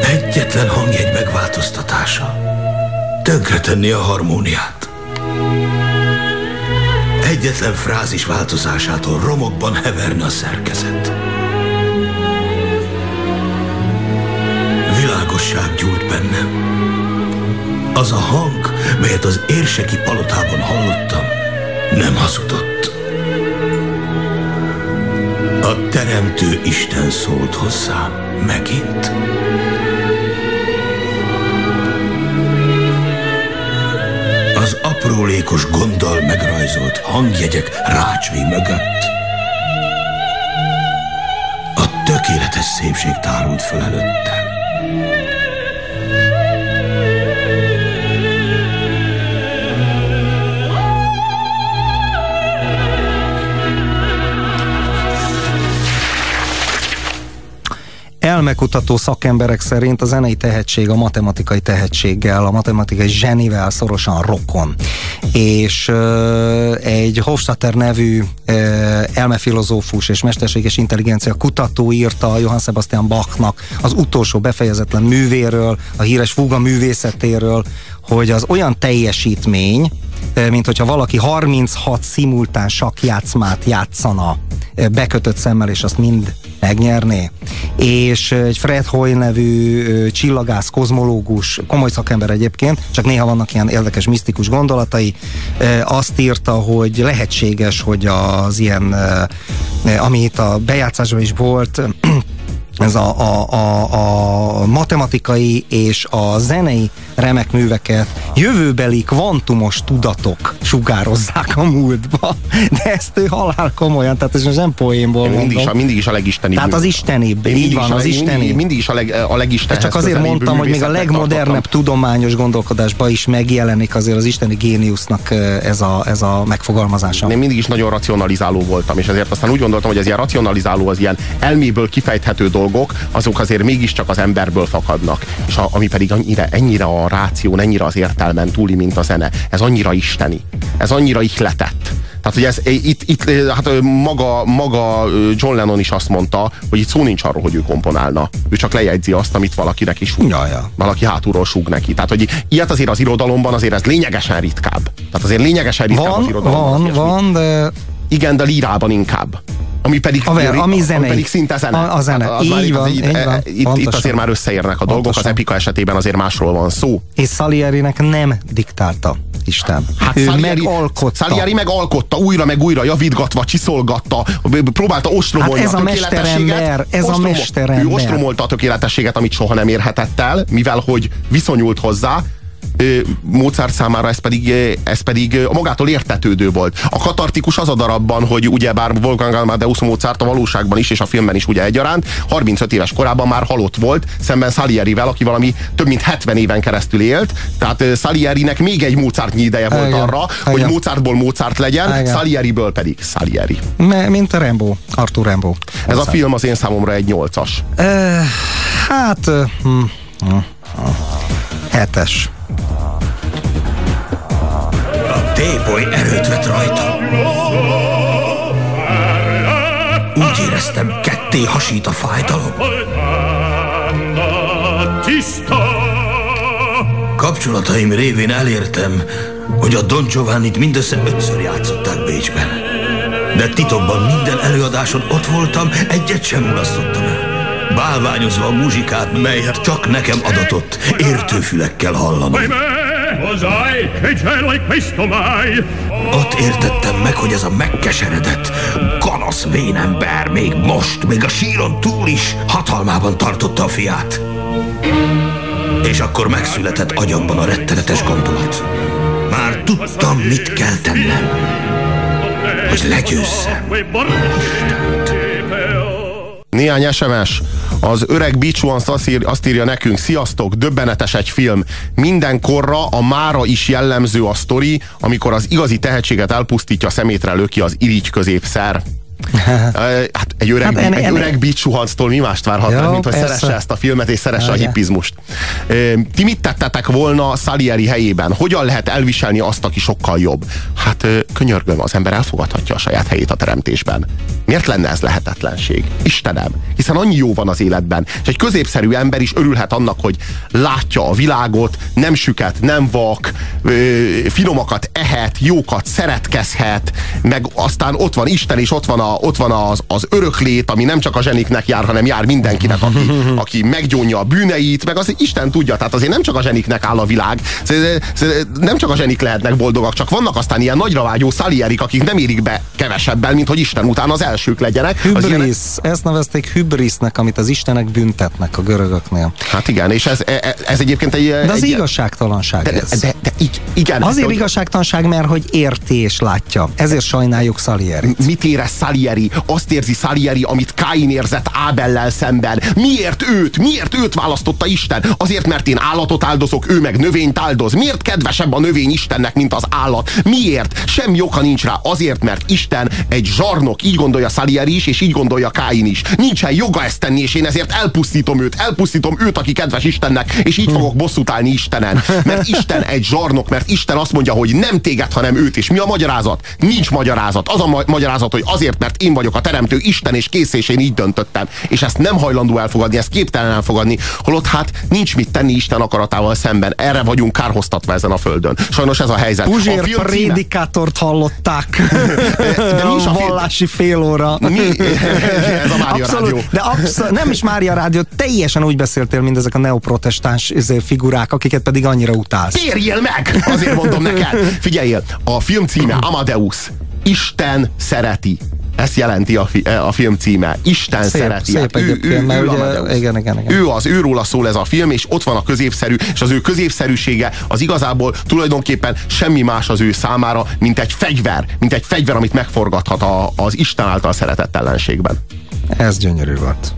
Egyetlen 0.02 0.68
hangjegy 0.68 1.12
megváltoztatása 1.12 2.38
tönkretenni 3.22 3.90
a 3.90 3.98
harmóniát. 3.98 4.88
Egyetlen 7.24 7.74
frázis 7.74 8.24
változásától 8.24 9.20
romokban 9.20 9.74
heverne 9.74 10.24
a 10.24 10.28
szerkezet. 10.28 11.12
Világosság 15.00 15.74
gyújt 15.74 16.08
bennem. 16.08 16.74
Az 17.94 18.12
a 18.12 18.20
hang, 18.20 18.65
melyet 19.00 19.24
az 19.24 19.40
érseki 19.48 19.96
palotában 20.04 20.60
hallottam, 20.60 21.24
nem 21.94 22.16
hazudott. 22.16 22.90
A 25.62 25.88
teremtő 25.88 26.60
Isten 26.64 27.10
szólt 27.10 27.54
hozzám 27.54 28.12
megint. 28.46 29.10
Az 34.56 34.76
aprólékos 34.82 35.70
gonddal 35.70 36.20
megrajzolt 36.20 36.98
hangjegyek 36.98 37.70
rácsai 37.86 38.42
mögött 38.42 38.96
a 41.74 42.02
tökéletes 42.04 42.64
szépség 42.64 43.18
tárult 43.20 43.62
föl 43.62 43.80
előttem. 43.80 44.44
Elmekutató 58.36 58.96
szakemberek 58.96 59.60
szerint 59.60 60.02
a 60.02 60.04
zenei 60.04 60.34
tehetség 60.34 60.88
a 60.88 60.94
matematikai 60.94 61.60
tehetséggel, 61.60 62.46
a 62.46 62.50
matematikai 62.50 63.08
zsenivel 63.08 63.70
szorosan 63.70 64.22
rokon. 64.22 64.74
És 65.32 65.88
egy 66.82 67.18
Hofstadter 67.18 67.74
nevű 67.74 68.24
elmefilozófus 69.12 70.08
és 70.08 70.22
mesterséges 70.22 70.76
intelligencia 70.76 71.34
kutató 71.34 71.92
írta 71.92 72.38
Johann 72.38 72.58
Sebastian 72.58 73.08
Bachnak 73.08 73.60
az 73.80 73.92
utolsó 73.92 74.38
befejezetlen 74.38 75.02
művéről, 75.02 75.78
a 75.96 76.02
híres 76.02 76.32
fuga 76.32 76.58
művészetéről, 76.58 77.64
hogy 78.00 78.30
az 78.30 78.44
olyan 78.48 78.78
teljesítmény, 78.78 79.90
mint 80.50 80.66
hogyha 80.66 80.84
valaki 80.84 81.16
36 81.16 82.02
szimultán 82.02 82.68
sakjátszmát 82.68 83.64
játszana 83.64 84.38
bekötött 84.92 85.36
szemmel, 85.36 85.68
és 85.68 85.82
azt 85.82 85.98
mind 85.98 86.34
megnyerné. 86.66 87.30
És 87.76 88.32
egy 88.32 88.58
Fred 88.58 88.84
Hoy 88.86 89.12
nevű 89.12 90.06
csillagász, 90.10 90.70
kozmológus, 90.70 91.60
komoly 91.66 91.90
szakember 91.90 92.30
egyébként, 92.30 92.78
csak 92.90 93.04
néha 93.04 93.26
vannak 93.26 93.54
ilyen 93.54 93.68
érdekes, 93.68 94.06
misztikus 94.06 94.48
gondolatai, 94.48 95.14
azt 95.84 96.18
írta, 96.18 96.52
hogy 96.52 96.96
lehetséges, 96.96 97.80
hogy 97.80 98.06
az 98.06 98.58
ilyen, 98.58 98.94
ami 99.98 100.22
itt 100.22 100.38
a 100.38 100.58
bejátszásban 100.58 101.20
is 101.20 101.32
volt, 101.36 101.82
ez 102.78 102.94
a, 102.94 103.18
a, 103.18 103.52
a, 103.52 104.62
a 104.62 104.66
matematikai 104.66 105.64
és 105.68 106.06
a 106.10 106.38
zenei 106.38 106.90
remek 107.16 107.52
műveket 107.52 108.06
jövőbeli 108.34 109.02
kvantumos 109.02 109.80
tudatok 109.84 110.54
sugározzák 110.62 111.56
a 111.56 111.62
múltba. 111.62 112.36
De 112.70 112.92
ezt 112.92 113.18
ő 113.18 113.26
halál 113.26 113.72
komolyan, 113.74 114.16
tehát 114.16 114.34
ez 114.34 114.44
most 114.44 114.56
nem 114.56 114.74
poénból 114.74 115.28
mindig 115.28 115.58
is, 115.58 115.66
a, 115.66 115.74
mindig 115.74 115.96
is 115.96 116.06
a 116.06 116.12
legistenibb. 116.12 116.56
Tehát 116.56 116.74
az 116.74 116.82
istenibb, 116.82 117.46
így 117.46 117.74
van, 117.74 117.90
az 117.90 118.04
istenibb. 118.04 118.38
Mindig, 118.38 118.56
mindig 118.56 118.76
is 118.76 118.88
a, 118.88 118.94
leg, 118.94 119.14
a 119.28 119.36
legistenhez 119.36 119.84
Csak 119.84 119.94
azért 119.94 120.22
mondtam, 120.22 120.58
hogy 120.58 120.68
még 120.68 120.82
a 120.82 120.88
legmodernebb 120.88 121.44
tartottam. 121.46 121.82
tudományos 121.82 122.36
gondolkodásban 122.36 123.10
is 123.10 123.26
megjelenik 123.26 123.94
azért 123.94 124.16
az 124.16 124.24
isteni 124.24 124.54
géniusznak 124.54 125.30
ez 125.62 125.80
a, 125.80 126.02
ez 126.06 126.22
a 126.22 126.42
megfogalmazása. 126.46 127.30
Én 127.30 127.38
mindig 127.38 127.56
is 127.56 127.66
nagyon 127.66 127.90
racionalizáló 127.90 128.60
voltam, 128.60 128.98
és 128.98 129.08
ezért 129.08 129.30
aztán 129.30 129.50
úgy 129.50 129.58
gondoltam, 129.58 129.90
hogy 129.90 129.98
ez 129.98 130.06
ilyen 130.06 130.18
racionalizáló, 130.18 130.88
az 130.88 130.98
ilyen 130.98 131.16
elméből 131.38 131.88
kifejthető 131.88 132.48
dolgok, 132.48 132.92
azok 133.10 133.38
azért 133.38 133.62
mégiscsak 133.62 134.08
az 134.08 134.18
emberből 134.18 134.66
fakadnak. 134.66 135.26
És 135.46 135.56
a, 135.56 135.68
ami 135.72 135.86
pedig 135.86 136.12
annyira, 136.12 136.44
ennyire 136.50 136.84
a 136.84 137.05
a 137.06 137.08
ráció 137.08 137.58
ennyire 137.58 137.84
az 137.84 137.96
értelmen 137.96 138.50
túli, 138.50 138.74
mint 138.74 138.96
a 138.96 139.02
zene. 139.02 139.30
Ez 139.50 139.60
annyira 139.60 139.92
isteni. 139.92 140.40
Ez 140.76 140.90
annyira 140.90 141.22
ihletett. 141.22 141.92
Tehát, 142.20 142.34
hogy 142.34 142.44
ez 142.44 142.82
itt, 142.84 143.02
itt 143.06 143.30
hát 143.50 143.80
maga, 143.80 144.44
maga 144.44 145.04
John 145.36 145.54
Lennon 145.54 145.78
is 145.78 145.90
azt 145.90 146.08
mondta, 146.08 146.52
hogy 146.70 146.78
itt 146.78 146.88
szó 146.88 147.02
nincs 147.02 147.24
arról, 147.24 147.42
hogy 147.42 147.54
ő 147.54 147.62
komponálna. 147.62 148.28
Ő 148.48 148.56
csak 148.56 148.72
lejegyzi 148.72 149.12
azt, 149.12 149.34
amit 149.34 149.54
valakinek 149.54 150.00
is 150.00 150.08
súg. 150.08 150.28
Ja, 150.28 150.46
ja. 150.46 150.70
Valaki 150.76 151.04
hátulról 151.04 151.44
súg 151.44 151.68
neki. 151.68 151.94
Tehát, 151.94 152.08
hogy 152.08 152.28
ilyet 152.48 152.70
azért 152.70 152.90
az 152.90 153.00
irodalomban 153.00 153.54
azért 153.54 153.72
ez 153.72 153.84
lényegesen 153.84 154.40
ritkább. 154.40 154.82
Tehát 155.10 155.24
azért 155.24 155.40
lényegesen 155.40 155.86
ritkább 155.86 156.06
van, 156.06 156.22
az 156.22 156.28
irodalomban. 156.28 156.92
Van, 156.92 157.06
van, 157.06 157.32
de... 157.32 157.72
Igen, 158.08 158.36
de 158.36 158.44
lírában 158.44 158.90
inkább 158.90 159.38
ami 159.86 159.98
pedig, 159.98 160.22
a 160.24 160.32
ver, 160.32 160.54
ami 160.54 160.80
zenei. 160.80 160.96
Ami 160.96 161.08
pedig 161.08 161.26
szinte 161.26 161.56
zene. 161.56 161.78
A, 161.78 161.96
a 161.96 162.00
zene. 162.00 162.36
Az 162.36 162.44
így, 162.44 162.72
van, 162.72 162.88
így, 162.88 162.94
így 162.94 163.24
van. 163.24 163.40
Itt, 163.44 163.76
itt 163.76 163.94
azért 163.94 164.14
már 164.14 164.28
összeérnek 164.28 164.80
a 164.80 164.84
dolgok, 164.84 165.02
Pontosan. 165.02 165.22
az 165.24 165.30
epika 165.30 165.54
esetében 165.54 165.96
azért 165.96 166.16
másról 166.16 166.52
van 166.52 166.70
szó. 166.70 167.02
És 167.14 167.28
Salierinek 167.28 167.98
nem 167.98 168.38
diktálta 168.52 169.16
Isten. 169.44 169.86
Hát 169.98 170.16
ő 170.16 170.24
Salieri, 170.24 170.62
megalkotta. 170.62 171.24
Salieri 171.24 171.54
megalkotta, 171.54 172.16
újra 172.16 172.44
meg 172.44 172.62
újra 172.62 172.84
javítgatva, 172.84 173.44
csiszolgatta, 173.44 174.24
próbálta 174.72 175.08
ostromolni 175.08 175.60
hát 175.60 175.68
ez 175.68 175.74
a, 175.74 175.78
a 175.78 175.82
mesterember, 175.82 176.86
ez 176.90 177.08
a 177.08 177.18
mesterember. 177.18 177.84
Ő 177.84 177.88
ostromolta 177.88 178.42
a 178.42 178.46
tökéletességet, 178.46 179.16
amit 179.16 179.32
soha 179.32 179.54
nem 179.54 179.68
érhetett 179.68 180.20
el, 180.20 180.44
mivel 180.50 180.82
hogy 180.86 181.10
viszonyult 181.28 181.78
hozzá, 181.78 182.22
Mozart 183.20 183.72
számára 183.72 184.08
ez 184.08 184.18
pedig, 184.18 184.52
ez 184.84 185.00
pedig 185.00 185.38
a 185.48 185.52
magától 185.52 185.88
értetődő 185.88 186.50
volt. 186.50 186.78
A 186.90 186.98
katartikus 186.98 187.58
az 187.58 187.68
a 187.68 187.74
darabban, 187.74 188.26
hogy 188.26 188.48
ugye 188.48 188.72
bár 188.72 188.92
Wolfgang 189.02 189.34
Amadeus 189.34 189.80
Mozart 189.80 190.22
a 190.22 190.24
valóságban 190.24 190.78
is 190.78 190.90
és 190.90 191.00
a 191.00 191.06
filmben 191.06 191.34
is 191.34 191.46
ugye 191.46 191.64
egyaránt, 191.64 192.06
35 192.28 192.72
éves 192.72 192.92
korában 192.92 193.28
már 193.28 193.42
halott 193.42 193.76
volt, 193.76 194.06
szemben 194.20 194.50
Salierivel, 194.50 195.08
aki 195.08 195.24
valami 195.24 195.54
több 195.74 195.86
mint 195.86 196.00
70 196.00 196.36
éven 196.36 196.60
keresztül 196.60 197.00
élt, 197.00 197.32
tehát 197.58 197.84
Salierinek 197.96 198.58
még 198.58 198.82
egy 198.82 198.96
Mozartnyi 198.96 199.42
ideje 199.42 199.68
volt 199.68 199.86
Igen. 199.88 200.00
arra, 200.00 200.28
Igen. 200.40 200.52
hogy 200.52 200.72
Mozartból 200.72 201.14
Mozart 201.14 201.58
legyen, 201.58 202.00
Igen. 202.00 202.14
Salieriből 202.14 202.72
pedig 202.72 202.98
Salieri. 203.00 203.58
M- 203.76 204.08
mint 204.08 204.32
a 204.32 204.38
Rambo, 204.38 204.74
Arthur 204.94 205.26
Rambo. 205.26 205.54
Ez 205.86 205.86
Mozart. 205.86 206.08
a 206.08 206.10
film 206.10 206.32
az 206.32 206.44
én 206.44 206.54
számomra 206.54 206.92
egy 206.92 207.04
nyolcas. 207.04 207.64
Uh, 207.78 207.84
hát... 208.88 209.26
Uh, 209.26 209.50
hm, 209.62 209.80
hm, 210.18 210.36
hm. 210.76 210.88
Hetes. 211.70 212.30
Téboly 215.36 215.86
erőt 215.92 216.28
vett 216.28 216.46
rajta. 216.46 216.98
Úgy 220.14 220.38
éreztem, 220.48 221.00
ketté 221.02 221.44
hasít 221.44 221.86
a 221.86 221.90
fájdalom. 221.90 222.52
Kapcsolataim 227.16 227.92
révén 227.92 228.30
elértem, 228.30 229.02
hogy 229.58 229.74
a 229.74 229.82
Don 229.82 230.06
Giovanni-t 230.06 230.58
mindössze 230.58 231.02
ötször 231.06 231.40
játszották 231.40 232.04
Bécsben. 232.04 232.48
De 233.36 233.48
titokban 233.48 234.02
minden 234.02 234.40
előadáson 234.40 235.02
ott 235.10 235.26
voltam, 235.26 235.70
egyet 235.88 236.24
sem 236.24 236.42
mulasztottam 236.42 237.02
el. 237.02 237.34
Bálványozva 237.74 238.44
a 238.44 238.50
muzsikát, 238.50 239.22
melyet 239.22 239.60
csak 239.60 239.90
nekem 239.90 240.18
adatott, 240.24 240.78
értőfülekkel 240.98 241.92
hallanom. 241.92 242.40
Ott 246.12 246.34
értettem 246.40 246.96
meg, 247.02 247.14
hogy 247.14 247.32
ez 247.32 247.42
a 247.42 247.50
megkeseredett, 247.50 248.52
gonosz 249.00 249.46
vénember 249.46 250.28
még 250.28 250.54
most, 250.54 251.06
még 251.06 251.24
a 251.24 251.28
síron 251.28 251.80
túl 251.80 252.08
is 252.08 252.36
hatalmában 252.48 253.16
tartotta 253.16 253.64
a 253.64 253.68
fiát. 253.68 254.20
És 255.82 256.00
akkor 256.00 256.28
megszületett 256.28 256.92
agyamban 256.92 257.38
a 257.38 257.44
rettenetes 257.44 258.02
gondolat. 258.04 258.64
Már 259.30 259.56
tudtam, 259.64 260.18
mit 260.18 260.52
kell 260.52 260.76
tennem. 260.82 261.28
hogy 262.68 262.82
legyőzzem. 262.88 263.68
Néhány 266.50 266.92
SMS. 266.92 267.42
Az 267.80 268.04
öreg 268.08 268.38
Bicsú 268.38 268.68
azt, 268.68 269.08
ír, 269.08 269.26
azt 269.26 269.46
írja 269.46 269.64
nekünk, 269.64 269.98
sziasztok, 269.98 270.54
döbbenetes 270.54 271.14
egy 271.14 271.28
film. 271.28 271.64
Mindenkorra 271.94 272.86
a 272.86 273.02
mára 273.02 273.44
is 273.44 273.68
jellemző 273.68 274.24
a 274.24 274.34
sztori, 274.34 274.80
amikor 275.00 275.32
az 275.32 275.46
igazi 275.48 275.78
tehetséget 275.78 276.30
elpusztítja, 276.30 276.90
szemétre 276.90 277.32
löki 277.32 277.60
az 277.60 277.76
irigy 277.78 278.10
középszer. 278.10 278.82
Hát 279.44 280.34
egy 280.38 280.50
öreg, 280.50 280.78
hát 280.78 280.94
egy 280.94 281.12
öreg 281.12 281.38
beat 281.38 281.56
suhanctól 281.56 282.08
mi 282.08 282.18
mást 282.18 282.44
várhatnánk, 282.44 282.90
mint 282.90 283.04
hogy 283.04 283.12
persze. 283.12 283.34
szeresse 283.34 283.54
ezt 283.54 283.70
a 283.70 283.76
filmet 283.76 284.08
és 284.08 284.18
szeresse 284.18 284.46
ja, 284.46 284.52
a 284.52 284.56
hippizmust. 284.56 285.14
Ti 286.14 286.24
mit 286.24 286.40
tettetek 286.40 286.86
volna 286.86 287.36
Salieri 287.36 287.86
helyében? 287.86 288.32
Hogyan 288.32 288.64
lehet 288.64 288.88
elviselni 288.88 289.40
azt, 289.40 289.64
aki 289.64 289.80
sokkal 289.80 290.18
jobb? 290.18 290.44
Hát 290.76 291.06
könyörgöm, 291.32 291.80
az 291.80 291.94
ember 291.94 292.12
elfogadhatja 292.12 292.74
a 292.74 292.78
saját 292.78 293.06
helyét 293.06 293.30
a 293.30 293.34
teremtésben. 293.34 294.06
Miért 294.44 294.66
lenne 294.66 294.88
ez 294.88 295.00
lehetetlenség? 295.00 295.84
Istenem, 296.02 296.50
hiszen 296.76 296.96
annyi 296.96 297.16
jó 297.16 297.34
van 297.34 297.48
az 297.48 297.60
életben. 297.60 298.06
És 298.22 298.28
egy 298.28 298.36
középszerű 298.36 298.90
ember 298.90 299.20
is 299.20 299.32
örülhet 299.34 299.72
annak, 299.72 299.96
hogy 300.00 300.16
látja 300.50 301.08
a 301.08 301.12
világot, 301.12 301.78
nem 301.94 302.14
süket, 302.14 302.60
nem 302.60 302.88
vak, 302.90 303.32
finomakat 304.28 304.90
ehet, 304.92 305.36
jókat 305.40 305.86
szeretkezhet, 305.86 306.92
meg 307.22 307.46
aztán 307.54 307.94
ott 307.94 308.14
van 308.14 308.26
Isten, 308.26 308.58
és 308.58 308.72
ott 308.72 308.84
van 308.84 309.00
a 309.00 309.05
ott 309.14 309.36
van 309.36 309.50
az, 309.50 309.80
az 309.86 310.06
öröklét, 310.10 310.70
ami 310.70 310.84
nem 310.84 311.00
csak 311.00 311.16
a 311.16 311.22
zseniknek 311.22 311.68
jár, 311.68 311.84
hanem 311.84 312.06
jár 312.06 312.24
mindenkinek, 312.24 312.82
aki, 312.82 313.10
aki 313.42 313.62
meggyónja 313.62 314.18
a 314.18 314.24
bűneit, 314.24 314.84
meg 314.84 314.98
az 314.98 315.14
Isten 315.18 315.50
tudja, 315.50 315.76
tehát 315.76 315.94
azért 315.94 316.10
nem 316.10 316.22
csak 316.22 316.34
a 316.36 316.42
zseniknek 316.42 316.84
áll 316.84 316.98
a 316.98 317.04
világ, 317.04 317.40
nem 318.60 318.76
csak 318.76 318.90
a 318.90 318.96
zsenik 318.96 319.20
lehetnek 319.20 319.56
boldogak, 319.56 319.92
csak 319.92 320.10
vannak 320.10 320.36
aztán 320.36 320.60
ilyen 320.60 320.76
nagyra 320.76 321.02
vágyó 321.02 321.30
szalierik, 321.30 321.80
akik 321.80 322.04
nem 322.04 322.16
érik 322.18 322.42
be 322.42 322.62
kevesebben, 322.76 323.34
mint 323.34 323.48
hogy 323.48 323.58
Isten 323.58 323.84
után 323.84 324.10
az 324.10 324.22
elsők 324.22 324.60
legyenek. 324.60 325.00
Hübris, 325.00 325.26
ilyen... 325.26 325.54
ezt 325.82 326.04
nevezték 326.04 326.48
hübrisnek, 326.48 327.18
amit 327.18 327.38
az 327.38 327.48
istenek 327.48 327.90
büntetnek 327.90 328.58
a 328.58 328.62
görögöknél. 328.62 329.32
Hát 329.50 329.68
igen, 329.68 329.90
és 329.90 330.06
ez, 330.06 330.20
ez, 330.26 330.54
ez 330.66 330.80
egyébként 330.80 331.14
egy... 331.14 331.28
De 331.28 331.52
az 331.52 331.62
egy, 331.62 331.68
igazságtalanság 331.68 332.62
de, 332.62 332.72
ez. 332.72 332.88
De, 332.88 332.96
de, 333.22 333.30
de, 333.38 333.44
igen. 333.74 334.02
Azért 334.02 334.26
hogy... 334.26 334.34
igazságtalanság, 334.34 335.06
mert 335.06 335.26
hogy 335.26 335.44
érti 335.50 335.94
és 335.94 336.20
látja. 336.20 336.68
Ezért 336.74 337.04
sajnáljuk 337.04 337.58
Salierit. 337.58 338.26
Mit 338.26 338.44
érez 338.44 338.70
Salieri? 338.78 338.95
Azt 339.46 339.72
érzi 339.72 339.94
Salieri, 339.94 340.42
amit 340.42 340.74
Kain 340.74 341.10
érzett 341.10 341.50
Ábellel 341.52 342.10
szemben. 342.10 342.62
Miért 342.74 343.22
őt? 343.30 343.58
Miért 343.58 343.94
őt 343.94 344.14
választotta 344.14 344.66
Isten? 344.66 345.04
Azért, 345.16 345.46
mert 345.46 345.68
én 345.68 345.78
állatot 345.80 346.24
áldozok, 346.24 346.70
ő 346.70 346.80
meg 346.80 346.96
növényt 346.98 347.38
áldoz. 347.38 347.72
Miért 347.72 348.02
kedvesebb 348.02 348.52
a 348.52 348.60
növény 348.60 348.90
Istennek, 348.90 349.34
mint 349.34 349.54
az 349.54 349.62
állat? 349.70 350.10
Miért? 350.24 350.88
Semmi 350.88 351.20
oka 351.20 351.40
nincs 351.40 351.64
rá. 351.64 351.80
Azért, 351.82 352.24
mert 352.24 352.50
Isten 352.50 352.90
egy 353.08 353.24
zsarnok, 353.24 353.82
így 353.82 353.94
gondolja 353.94 354.28
Salieri 354.28 354.74
is, 354.74 354.86
és 354.86 355.00
így 355.00 355.10
gondolja 355.10 355.50
Kain 355.50 355.86
is. 355.86 356.02
Nincsen 356.16 356.52
joga 356.52 356.84
ezt 356.84 357.00
tenni, 357.00 357.20
és 357.20 357.34
én 357.34 357.46
ezért 357.46 357.72
elpusztítom 357.72 358.40
őt. 358.40 358.54
Elpusztítom 358.54 359.16
őt, 359.20 359.38
aki 359.38 359.52
kedves 359.52 359.84
Istennek, 359.84 360.32
és 360.42 360.56
így 360.56 360.72
fogok 360.72 360.96
bosszút 360.96 361.30
állni 361.30 361.50
Istenen. 361.50 362.02
Mert 362.24 362.48
Isten 362.48 362.82
egy 362.82 363.04
zsarnok, 363.04 363.48
mert 363.48 363.70
Isten 363.70 363.96
azt 363.96 364.12
mondja, 364.12 364.32
hogy 364.32 364.54
nem 364.54 364.80
téged, 364.80 365.12
hanem 365.12 365.36
őt. 365.36 365.56
És 365.56 365.70
mi 365.70 365.78
a 365.78 365.84
magyarázat? 365.84 366.46
Nincs 366.58 366.90
magyarázat. 366.90 367.48
Az 367.48 367.60
a 367.60 367.66
ma 367.66 367.82
magyarázat, 367.86 368.32
hogy 368.32 368.42
azért, 368.46 368.78
mert 368.86 369.02
én 369.02 369.14
vagyok 369.14 369.34
a 369.34 369.40
teremtő 369.40 369.76
Isten, 369.80 370.14
és 370.14 370.28
kész, 370.28 370.52
és 370.52 370.68
én 370.68 370.78
így 370.78 370.94
döntöttem. 370.94 371.48
És 371.68 371.82
ezt 371.82 371.98
nem 371.98 372.18
hajlandó 372.18 372.58
elfogadni, 372.58 372.96
ezt 372.96 373.08
képtelen 373.08 373.50
elfogadni, 373.50 373.98
holott 374.18 374.46
hát 374.46 374.70
nincs 374.88 375.16
mit 375.16 375.28
tenni 375.28 375.52
Isten 375.52 375.80
akaratával 375.80 376.34
szemben. 376.34 376.74
Erre 376.76 377.02
vagyunk 377.02 377.32
kárhoztatva 377.32 377.92
ezen 377.92 378.10
a 378.10 378.16
földön. 378.16 378.56
Sajnos 378.70 379.00
ez 379.00 379.08
a 379.08 379.16
helyzet. 379.16 379.46
Puzsér 379.46 379.96
a 379.98 380.02
prédikátort 380.02 380.98
hallották. 380.98 381.82
De 382.56 382.84
mi 382.84 382.94
is 382.94 383.06
a 383.06 383.12
vallási 383.12 383.66
fél 383.66 384.02
óra. 384.02 384.36
Mi? 384.40 384.78
Ez 385.64 385.70
a 385.70 385.76
Mária 385.76 386.04
abszolút, 386.04 386.30
Rádió. 386.30 386.42
De 386.50 386.60
abszolút, 386.60 387.12
nem 387.12 387.30
is 387.30 387.42
Mária 387.42 387.74
Rádió, 387.74 388.00
teljesen 388.16 388.64
úgy 388.64 388.76
beszéltél, 388.76 389.20
mint 389.20 389.36
ezek 389.36 389.54
a 389.54 389.58
neoprotestáns 389.58 390.50
izé, 390.50 390.78
figurák, 390.78 391.32
akiket 391.32 391.62
pedig 391.62 391.86
annyira 391.86 392.12
utálsz. 392.12 392.54
Térjél 392.54 393.00
meg! 393.00 393.42
Azért 393.44 393.74
mondom 393.74 394.02
neked. 394.02 394.56
Figyeljél, 394.60 395.02
a 395.24 395.40
film 395.40 395.66
címe 395.66 395.94
Amadeus. 396.00 396.70
Isten 397.02 397.70
szereti. 397.76 398.38
Ezt 398.76 398.96
jelenti 398.96 399.36
a, 399.36 399.46
fi, 399.46 399.60
a 399.60 399.92
film 399.92 400.16
címe. 400.16 400.58
Isten 400.62 401.02
szép, 401.02 401.22
szereti. 401.22 401.50
Szép 401.50 401.60
hát 401.60 401.76
ő, 401.76 401.98
ő, 402.02 402.10
ő, 402.10 402.20
mert 402.20 402.42
ugye, 402.42 402.96
igen, 402.96 403.18
igen, 403.18 403.38
igen. 403.38 403.52
ő 403.52 403.68
az, 403.68 403.86
őróla 403.86 404.24
szól 404.24 404.48
ez 404.48 404.54
a 404.54 404.64
film, 404.64 404.90
és 404.90 405.06
ott 405.08 405.22
van 405.22 405.36
a 405.36 405.42
középszerű, 405.42 405.94
és 406.14 406.20
az 406.20 406.30
ő 406.30 406.40
középszerűsége 406.40 407.32
az 407.48 407.60
igazából 407.60 408.14
tulajdonképpen 408.26 408.96
semmi 409.06 409.42
más 409.42 409.68
az 409.68 409.80
ő 409.80 409.92
számára, 409.92 410.46
mint 410.58 410.78
egy 410.78 410.92
fegyver, 410.92 411.46
mint 411.58 411.72
egy 411.72 411.84
fegyver, 411.86 412.16
amit 412.16 412.32
megforgathat 412.32 413.02
a, 413.02 413.32
az 413.36 413.58
Isten 413.58 413.86
által 413.86 414.12
szeretett 414.12 414.56
ellenségben. 414.56 415.18
Ez 415.76 415.98
gyönyörű 415.98 416.34
volt. 416.34 416.74